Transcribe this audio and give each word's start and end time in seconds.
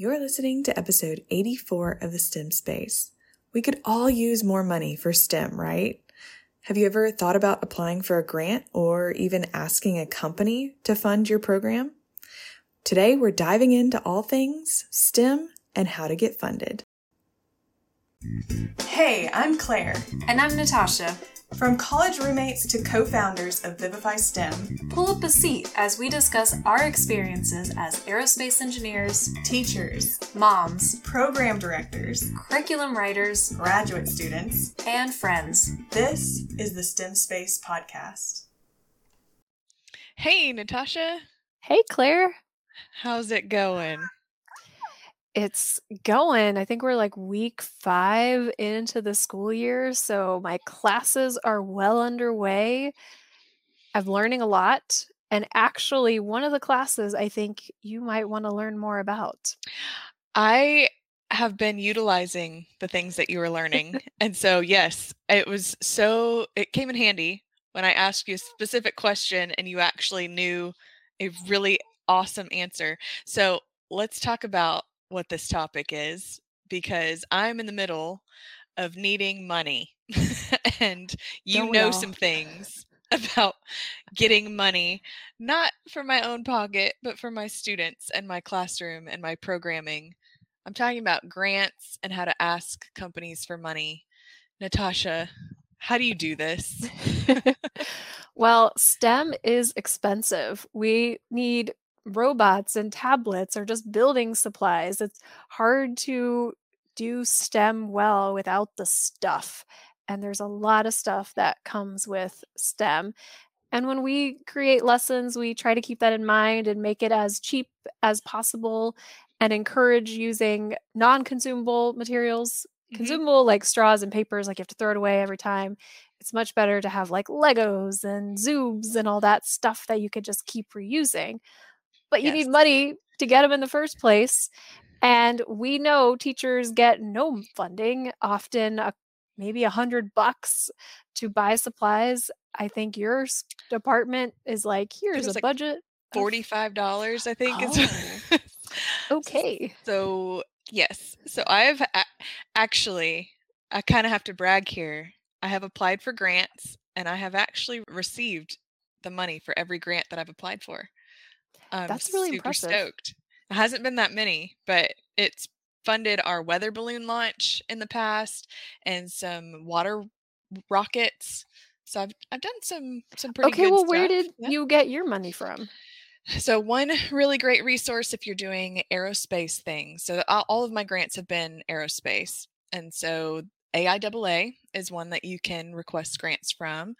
You're 0.00 0.20
listening 0.20 0.62
to 0.62 0.78
episode 0.78 1.24
84 1.28 1.98
of 2.02 2.12
the 2.12 2.20
STEM 2.20 2.52
Space. 2.52 3.10
We 3.52 3.60
could 3.60 3.80
all 3.84 4.08
use 4.08 4.44
more 4.44 4.62
money 4.62 4.94
for 4.94 5.12
STEM, 5.12 5.60
right? 5.60 6.00
Have 6.66 6.76
you 6.76 6.86
ever 6.86 7.10
thought 7.10 7.34
about 7.34 7.64
applying 7.64 8.02
for 8.02 8.16
a 8.16 8.24
grant 8.24 8.66
or 8.72 9.10
even 9.10 9.46
asking 9.52 9.98
a 9.98 10.06
company 10.06 10.76
to 10.84 10.94
fund 10.94 11.28
your 11.28 11.40
program? 11.40 11.94
Today, 12.84 13.16
we're 13.16 13.32
diving 13.32 13.72
into 13.72 14.00
all 14.04 14.22
things 14.22 14.84
STEM 14.92 15.48
and 15.74 15.88
how 15.88 16.06
to 16.06 16.14
get 16.14 16.38
funded. 16.38 16.84
Hey, 18.86 19.28
I'm 19.34 19.58
Claire. 19.58 19.96
And 20.28 20.40
I'm 20.40 20.54
Natasha. 20.54 21.16
From 21.56 21.76
college 21.78 22.18
roommates 22.18 22.66
to 22.66 22.82
co 22.82 23.04
founders 23.04 23.64
of 23.64 23.78
Vivify 23.78 24.16
STEM, 24.16 24.90
pull 24.90 25.08
up 25.08 25.24
a 25.24 25.30
seat 25.30 25.72
as 25.76 25.98
we 25.98 26.08
discuss 26.08 26.54
our 26.64 26.84
experiences 26.84 27.72
as 27.76 28.04
aerospace 28.04 28.60
engineers, 28.60 29.34
teachers, 29.44 30.20
moms, 30.34 31.00
program 31.00 31.58
directors, 31.58 32.30
curriculum 32.36 32.96
writers, 32.96 33.52
graduate 33.52 34.08
students, 34.08 34.74
and 34.86 35.12
friends. 35.12 35.72
This 35.90 36.44
is 36.58 36.74
the 36.74 36.82
STEM 36.82 37.14
Space 37.14 37.58
Podcast. 37.60 38.44
Hey, 40.16 40.52
Natasha. 40.52 41.20
Hey, 41.60 41.82
Claire. 41.90 42.36
How's 43.02 43.30
it 43.30 43.48
going? 43.48 44.00
It's 45.34 45.78
going. 46.04 46.56
I 46.56 46.64
think 46.64 46.82
we're 46.82 46.96
like 46.96 47.16
week 47.16 47.62
five 47.62 48.50
into 48.58 49.02
the 49.02 49.14
school 49.14 49.52
year. 49.52 49.92
So 49.92 50.40
my 50.42 50.58
classes 50.64 51.38
are 51.44 51.62
well 51.62 52.00
underway. 52.00 52.92
I'm 53.94 54.04
learning 54.06 54.42
a 54.42 54.46
lot. 54.46 55.04
And 55.30 55.46
actually, 55.54 56.20
one 56.20 56.44
of 56.44 56.52
the 56.52 56.60
classes 56.60 57.14
I 57.14 57.28
think 57.28 57.70
you 57.82 58.00
might 58.00 58.28
want 58.28 58.46
to 58.46 58.54
learn 58.54 58.78
more 58.78 58.98
about. 58.98 59.54
I 60.34 60.88
have 61.30 61.56
been 61.56 61.78
utilizing 61.78 62.66
the 62.80 62.88
things 62.88 63.16
that 63.16 63.28
you 63.28 63.38
were 63.38 63.50
learning. 63.50 64.00
and 64.20 64.34
so, 64.36 64.60
yes, 64.60 65.12
it 65.28 65.46
was 65.46 65.76
so, 65.82 66.46
it 66.56 66.72
came 66.72 66.88
in 66.88 66.96
handy 66.96 67.44
when 67.72 67.84
I 67.84 67.92
asked 67.92 68.28
you 68.28 68.36
a 68.36 68.38
specific 68.38 68.96
question 68.96 69.50
and 69.52 69.68
you 69.68 69.80
actually 69.80 70.28
knew 70.28 70.72
a 71.20 71.30
really 71.46 71.78
awesome 72.08 72.48
answer. 72.50 72.96
So, 73.26 73.60
let's 73.90 74.20
talk 74.20 74.44
about 74.44 74.84
what 75.08 75.28
this 75.28 75.48
topic 75.48 75.86
is 75.92 76.40
because 76.68 77.24
I'm 77.30 77.60
in 77.60 77.66
the 77.66 77.72
middle 77.72 78.22
of 78.76 78.96
needing 78.96 79.46
money 79.46 79.90
and 80.80 81.14
you 81.44 81.60
Don't 81.60 81.72
know 81.72 81.90
some 81.90 82.12
things 82.12 82.86
about 83.10 83.54
getting 84.14 84.54
money 84.54 85.02
not 85.38 85.72
for 85.90 86.04
my 86.04 86.20
own 86.20 86.44
pocket 86.44 86.94
but 87.02 87.18
for 87.18 87.30
my 87.30 87.46
students 87.46 88.10
and 88.10 88.28
my 88.28 88.40
classroom 88.40 89.08
and 89.08 89.22
my 89.22 89.34
programming. 89.34 90.14
I'm 90.66 90.74
talking 90.74 90.98
about 90.98 91.28
grants 91.28 91.98
and 92.02 92.12
how 92.12 92.26
to 92.26 92.42
ask 92.42 92.84
companies 92.94 93.44
for 93.46 93.56
money. 93.56 94.04
Natasha, 94.60 95.30
how 95.78 95.96
do 95.96 96.04
you 96.04 96.14
do 96.14 96.36
this? 96.36 96.86
well, 98.34 98.72
STEM 98.76 99.32
is 99.42 99.72
expensive. 99.76 100.66
We 100.74 101.20
need 101.30 101.72
robots 102.04 102.76
and 102.76 102.92
tablets 102.92 103.56
or 103.56 103.64
just 103.64 103.90
building 103.90 104.34
supplies. 104.34 105.00
It's 105.00 105.20
hard 105.48 105.96
to 105.98 106.52
do 106.96 107.24
STEM 107.24 107.90
well 107.90 108.34
without 108.34 108.76
the 108.76 108.86
stuff. 108.86 109.64
And 110.08 110.22
there's 110.22 110.40
a 110.40 110.46
lot 110.46 110.86
of 110.86 110.94
stuff 110.94 111.32
that 111.36 111.58
comes 111.64 112.08
with 112.08 112.42
STEM. 112.56 113.14
And 113.70 113.86
when 113.86 114.02
we 114.02 114.38
create 114.46 114.84
lessons, 114.84 115.36
we 115.36 115.54
try 115.54 115.74
to 115.74 115.82
keep 115.82 116.00
that 116.00 116.12
in 116.12 116.24
mind 116.24 116.66
and 116.66 116.80
make 116.80 117.02
it 117.02 117.12
as 117.12 117.38
cheap 117.40 117.68
as 118.02 118.20
possible 118.22 118.96
and 119.40 119.52
encourage 119.52 120.10
using 120.10 120.74
non 120.94 121.24
consumable 121.24 121.92
materials. 121.92 122.66
Mm-hmm. 122.92 122.96
Consumable 122.96 123.44
like 123.44 123.64
straws 123.64 124.02
and 124.02 124.10
papers, 124.10 124.48
like 124.48 124.58
you 124.58 124.62
have 124.62 124.68
to 124.68 124.74
throw 124.74 124.90
it 124.90 124.96
away 124.96 125.20
every 125.20 125.36
time. 125.36 125.76
It's 126.20 126.32
much 126.32 126.54
better 126.54 126.80
to 126.80 126.88
have 126.88 127.10
like 127.10 127.28
Legos 127.28 128.02
and 128.02 128.36
Zoobs 128.38 128.96
and 128.96 129.06
all 129.06 129.20
that 129.20 129.46
stuff 129.46 129.86
that 129.86 130.00
you 130.00 130.10
could 130.10 130.24
just 130.24 130.46
keep 130.46 130.72
reusing 130.72 131.38
but 132.10 132.22
you 132.22 132.28
yes. 132.28 132.46
need 132.46 132.50
money 132.50 132.94
to 133.18 133.26
get 133.26 133.42
them 133.42 133.52
in 133.52 133.60
the 133.60 133.66
first 133.66 133.98
place. 133.98 134.48
And 135.00 135.42
we 135.48 135.78
know 135.78 136.16
teachers 136.16 136.72
get 136.72 137.00
no 137.00 137.40
funding, 137.54 138.12
often 138.20 138.78
a, 138.78 138.92
maybe 139.36 139.64
a 139.64 139.70
hundred 139.70 140.14
bucks 140.14 140.70
to 141.16 141.28
buy 141.28 141.56
supplies. 141.56 142.30
I 142.58 142.68
think 142.68 142.96
your 142.96 143.26
department 143.70 144.34
is 144.44 144.64
like, 144.64 144.92
here's 145.00 145.26
a 145.26 145.32
like 145.32 145.42
budget. 145.42 145.80
$45, 146.14 147.26
I 147.26 147.34
think. 147.34 147.56
Oh. 147.60 148.38
okay. 149.18 149.74
So, 149.84 150.42
yes. 150.70 151.16
So 151.26 151.44
I've 151.46 151.80
a- 151.80 152.04
actually, 152.56 153.30
I 153.70 153.82
kind 153.82 154.06
of 154.06 154.12
have 154.12 154.24
to 154.24 154.34
brag 154.34 154.68
here. 154.68 155.12
I 155.42 155.48
have 155.48 155.62
applied 155.62 156.02
for 156.02 156.12
grants 156.12 156.76
and 156.96 157.08
I 157.08 157.14
have 157.14 157.36
actually 157.36 157.84
received 157.88 158.58
the 159.02 159.10
money 159.10 159.38
for 159.38 159.56
every 159.56 159.78
grant 159.78 160.06
that 160.10 160.18
I've 160.18 160.28
applied 160.28 160.64
for. 160.64 160.88
I'm 161.72 161.88
That's 161.88 162.12
really 162.12 162.28
super 162.28 162.36
impressive. 162.36 162.70
stoked. 162.70 163.14
It 163.50 163.54
hasn't 163.54 163.82
been 163.82 163.96
that 163.96 164.12
many, 164.12 164.56
but 164.66 164.92
it's 165.16 165.48
funded 165.84 166.20
our 166.24 166.42
weather 166.42 166.70
balloon 166.70 167.06
launch 167.06 167.62
in 167.68 167.78
the 167.78 167.86
past 167.86 168.48
and 168.84 169.10
some 169.10 169.64
water 169.64 170.02
rockets. 170.70 171.44
So 171.84 172.00
I've 172.00 172.12
I've 172.30 172.40
done 172.40 172.52
some 172.62 173.02
some 173.16 173.32
pretty 173.32 173.48
okay, 173.48 173.70
well, 173.70 173.80
stuff. 173.80 173.88
where 173.88 174.08
did 174.08 174.26
yeah. 174.38 174.50
you 174.50 174.66
get 174.66 174.90
your 174.90 175.06
money 175.06 175.32
from? 175.32 175.68
So 176.38 176.60
one 176.60 176.90
really 177.10 177.38
great 177.38 177.64
resource 177.64 178.12
if 178.12 178.26
you're 178.26 178.34
doing 178.34 178.82
aerospace 178.92 179.62
things. 179.62 180.04
So 180.04 180.22
all 180.28 180.64
of 180.64 180.72
my 180.72 180.84
grants 180.84 181.16
have 181.16 181.26
been 181.26 181.62
aerospace, 181.70 182.46
and 182.72 182.92
so 182.92 183.42
AIAA 183.74 184.54
is 184.74 184.90
one 184.90 185.10
that 185.10 185.24
you 185.24 185.38
can 185.38 185.74
request 185.74 186.18
grants 186.18 186.52
from. 186.52 186.96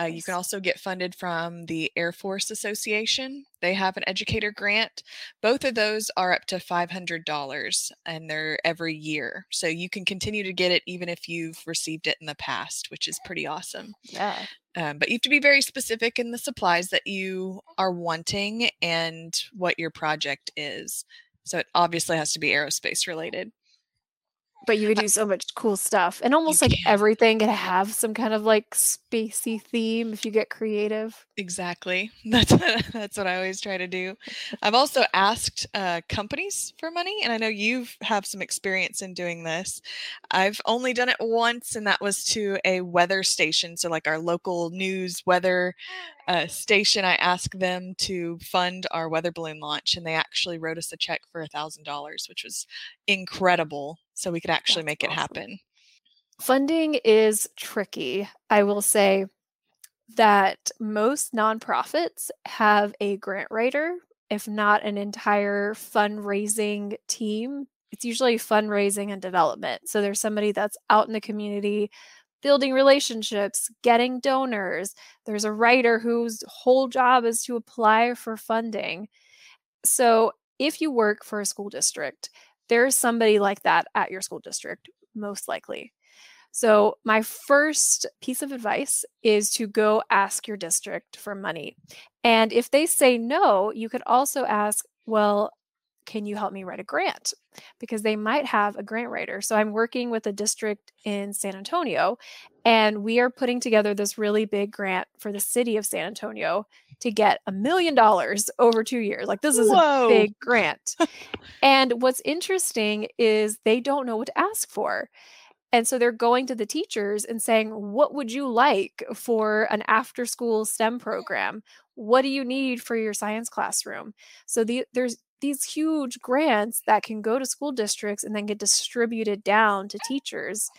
Uh, 0.00 0.04
you 0.04 0.22
can 0.22 0.34
also 0.34 0.60
get 0.60 0.80
funded 0.80 1.14
from 1.14 1.66
the 1.66 1.90
Air 1.96 2.12
Force 2.12 2.50
Association. 2.50 3.44
They 3.60 3.74
have 3.74 3.96
an 3.96 4.04
educator 4.06 4.50
grant. 4.50 5.02
Both 5.42 5.64
of 5.64 5.74
those 5.74 6.10
are 6.16 6.32
up 6.32 6.46
to 6.46 6.56
$500 6.56 7.90
and 8.06 8.30
they're 8.30 8.58
every 8.64 8.94
year. 8.94 9.46
So 9.50 9.66
you 9.66 9.88
can 9.88 10.04
continue 10.04 10.42
to 10.44 10.52
get 10.52 10.72
it 10.72 10.82
even 10.86 11.08
if 11.08 11.28
you've 11.28 11.62
received 11.66 12.06
it 12.06 12.16
in 12.20 12.26
the 12.26 12.36
past, 12.36 12.90
which 12.90 13.08
is 13.08 13.20
pretty 13.24 13.46
awesome. 13.46 13.94
Yeah. 14.04 14.46
Um, 14.76 14.98
but 14.98 15.08
you 15.08 15.14
have 15.14 15.22
to 15.22 15.28
be 15.28 15.40
very 15.40 15.60
specific 15.60 16.18
in 16.18 16.30
the 16.30 16.38
supplies 16.38 16.88
that 16.88 17.06
you 17.06 17.60
are 17.78 17.92
wanting 17.92 18.70
and 18.80 19.34
what 19.52 19.78
your 19.78 19.90
project 19.90 20.50
is. 20.56 21.04
So 21.44 21.58
it 21.58 21.66
obviously 21.74 22.16
has 22.16 22.32
to 22.32 22.38
be 22.38 22.50
aerospace 22.50 23.06
related 23.06 23.50
but 24.68 24.78
you 24.78 24.86
could 24.86 24.98
do 24.98 25.08
so 25.08 25.24
much 25.24 25.54
cool 25.54 25.78
stuff 25.78 26.20
and 26.22 26.34
almost 26.34 26.60
like 26.60 26.72
can. 26.72 26.82
everything 26.86 27.38
could 27.38 27.48
have 27.48 27.90
some 27.90 28.12
kind 28.12 28.34
of 28.34 28.42
like 28.42 28.68
spacey 28.72 29.60
theme 29.60 30.12
if 30.12 30.26
you 30.26 30.30
get 30.30 30.50
creative. 30.50 31.26
Exactly. 31.38 32.10
That's 32.26 32.52
what, 32.52 32.84
that's 32.92 33.16
what 33.16 33.26
i 33.26 33.36
always 33.36 33.60
try 33.60 33.78
to 33.78 33.86
do. 33.86 34.14
I've 34.60 34.74
also 34.74 35.04
asked 35.14 35.66
uh, 35.72 36.02
companies 36.10 36.74
for 36.78 36.90
money 36.90 37.16
and 37.24 37.32
i 37.32 37.38
know 37.38 37.48
you 37.48 37.86
have 38.02 38.26
some 38.26 38.42
experience 38.42 39.00
in 39.00 39.14
doing 39.14 39.42
this. 39.42 39.80
I've 40.30 40.60
only 40.66 40.92
done 40.92 41.08
it 41.08 41.16
once 41.18 41.74
and 41.74 41.86
that 41.86 42.02
was 42.02 42.24
to 42.26 42.58
a 42.66 42.82
weather 42.82 43.22
station 43.22 43.76
so 43.78 43.88
like 43.88 44.06
our 44.06 44.18
local 44.18 44.68
news 44.68 45.22
weather 45.24 45.74
uh, 46.26 46.46
station. 46.46 47.06
I 47.06 47.14
asked 47.14 47.58
them 47.58 47.94
to 47.98 48.38
fund 48.40 48.86
our 48.90 49.08
weather 49.08 49.32
balloon 49.32 49.60
launch 49.60 49.96
and 49.96 50.04
they 50.04 50.14
actually 50.14 50.58
wrote 50.58 50.76
us 50.76 50.92
a 50.92 50.96
check 50.98 51.22
for 51.32 51.40
a 51.40 51.46
thousand 51.46 51.84
dollars 51.84 52.26
which 52.28 52.44
was 52.44 52.66
incredible 53.06 53.98
so 54.18 54.32
we 54.32 54.40
could 54.40 54.50
actually 54.50 54.82
That's 54.82 54.86
make 54.86 55.04
it 55.04 55.12
happen. 55.12 55.58
Funding 56.40 56.94
is 57.04 57.48
tricky. 57.56 58.28
I 58.50 58.64
will 58.64 58.82
say 58.82 59.26
that 60.16 60.70
most 60.80 61.32
nonprofits 61.32 62.30
have 62.46 62.94
a 63.00 63.16
grant 63.18 63.48
writer, 63.50 63.94
if 64.28 64.48
not 64.48 64.84
an 64.84 64.98
entire 64.98 65.74
fundraising 65.74 66.96
team. 67.06 67.66
It's 67.92 68.04
usually 68.04 68.36
fundraising 68.36 69.12
and 69.12 69.22
development. 69.22 69.88
So 69.88 70.02
there's 70.02 70.20
somebody 70.20 70.52
that's 70.52 70.76
out 70.90 71.06
in 71.06 71.12
the 71.12 71.20
community 71.20 71.90
building 72.42 72.72
relationships, 72.72 73.70
getting 73.82 74.20
donors. 74.20 74.94
There's 75.26 75.44
a 75.44 75.52
writer 75.52 75.98
whose 75.98 76.42
whole 76.46 76.88
job 76.88 77.24
is 77.24 77.42
to 77.44 77.56
apply 77.56 78.14
for 78.14 78.36
funding. 78.36 79.08
So 79.84 80.32
if 80.58 80.80
you 80.80 80.90
work 80.90 81.24
for 81.24 81.40
a 81.40 81.46
school 81.46 81.68
district, 81.68 82.30
there's 82.68 82.94
somebody 82.94 83.38
like 83.38 83.62
that 83.62 83.86
at 83.94 84.10
your 84.10 84.20
school 84.20 84.40
district, 84.40 84.88
most 85.14 85.48
likely. 85.48 85.92
So, 86.50 86.98
my 87.04 87.22
first 87.22 88.06
piece 88.22 88.42
of 88.42 88.52
advice 88.52 89.04
is 89.22 89.50
to 89.52 89.66
go 89.66 90.02
ask 90.10 90.48
your 90.48 90.56
district 90.56 91.16
for 91.16 91.34
money. 91.34 91.76
And 92.24 92.52
if 92.52 92.70
they 92.70 92.86
say 92.86 93.18
no, 93.18 93.70
you 93.70 93.88
could 93.88 94.02
also 94.06 94.44
ask, 94.44 94.84
well, 95.06 95.52
can 96.08 96.24
you 96.24 96.36
help 96.36 96.54
me 96.54 96.64
write 96.64 96.80
a 96.80 96.84
grant? 96.84 97.34
Because 97.78 98.00
they 98.00 98.16
might 98.16 98.46
have 98.46 98.76
a 98.76 98.82
grant 98.82 99.10
writer. 99.10 99.42
So 99.42 99.54
I'm 99.54 99.72
working 99.72 100.08
with 100.08 100.26
a 100.26 100.32
district 100.32 100.90
in 101.04 101.34
San 101.34 101.54
Antonio, 101.54 102.16
and 102.64 103.04
we 103.04 103.20
are 103.20 103.28
putting 103.28 103.60
together 103.60 103.92
this 103.92 104.16
really 104.16 104.46
big 104.46 104.72
grant 104.72 105.06
for 105.18 105.32
the 105.32 105.38
city 105.38 105.76
of 105.76 105.84
San 105.84 106.06
Antonio 106.06 106.66
to 107.00 107.10
get 107.10 107.40
a 107.46 107.52
million 107.52 107.94
dollars 107.94 108.48
over 108.58 108.82
two 108.82 109.00
years. 109.00 109.28
Like, 109.28 109.42
this 109.42 109.58
is 109.58 109.68
Whoa. 109.68 110.06
a 110.06 110.08
big 110.08 110.38
grant. 110.40 110.96
and 111.62 112.00
what's 112.00 112.22
interesting 112.24 113.08
is 113.18 113.58
they 113.66 113.78
don't 113.78 114.06
know 114.06 114.16
what 114.16 114.28
to 114.28 114.38
ask 114.38 114.70
for. 114.70 115.10
And 115.74 115.86
so 115.86 115.98
they're 115.98 116.10
going 116.10 116.46
to 116.46 116.54
the 116.54 116.64
teachers 116.64 117.26
and 117.26 117.42
saying, 117.42 117.68
What 117.68 118.14
would 118.14 118.32
you 118.32 118.48
like 118.48 119.04
for 119.14 119.64
an 119.70 119.82
after 119.86 120.24
school 120.24 120.64
STEM 120.64 120.98
program? 121.00 121.62
What 121.96 122.22
do 122.22 122.28
you 122.28 122.44
need 122.44 122.80
for 122.80 122.96
your 122.96 123.12
science 123.12 123.50
classroom? 123.50 124.14
So 124.46 124.64
the, 124.64 124.86
there's 124.94 125.18
these 125.40 125.64
huge 125.64 126.20
grants 126.20 126.82
that 126.86 127.02
can 127.02 127.22
go 127.22 127.38
to 127.38 127.46
school 127.46 127.72
districts 127.72 128.24
and 128.24 128.34
then 128.34 128.46
get 128.46 128.58
distributed 128.58 129.44
down 129.44 129.88
to 129.88 129.98
teachers. 130.06 130.70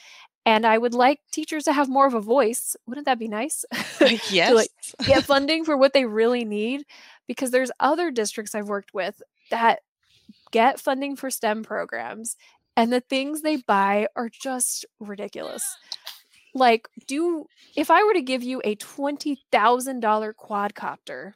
And 0.46 0.66
I 0.66 0.78
would 0.78 0.94
like 0.94 1.20
teachers 1.32 1.66
to 1.66 1.74
have 1.74 1.90
more 1.90 2.08
of 2.08 2.14
a 2.14 2.22
voice. 2.22 2.76
Wouldn't 2.88 3.06
that 3.06 3.20
be 3.20 3.28
nice? 3.28 3.66
yes. 4.00 4.32
Uh, 4.32 4.50
to 4.50 4.56
like 4.56 4.72
get 5.06 5.24
funding 5.26 5.66
for 5.66 5.78
what 5.78 5.94
they 5.94 6.06
really 6.06 6.46
need 6.46 6.86
because 7.28 7.52
there's 7.52 7.72
other 7.80 8.12
districts 8.12 8.56
I've 8.56 8.70
worked 8.70 8.94
with 8.94 9.22
that 9.52 9.80
get 10.52 10.80
funding 10.80 11.16
for 11.16 11.30
STEM 11.30 11.64
programs 11.64 12.36
and 12.76 12.94
the 12.94 13.02
things 13.02 13.42
they 13.42 13.58
buy 13.58 14.08
are 14.16 14.30
just 14.30 14.86
ridiculous. 15.00 15.64
Like, 16.56 16.88
do 17.08 17.46
if 17.76 17.92
I 17.92 18.04
were 18.04 18.14
to 18.14 18.22
give 18.22 18.42
you 18.42 18.62
a 18.64 18.76
$20,000 18.78 20.34
quadcopter 20.34 21.34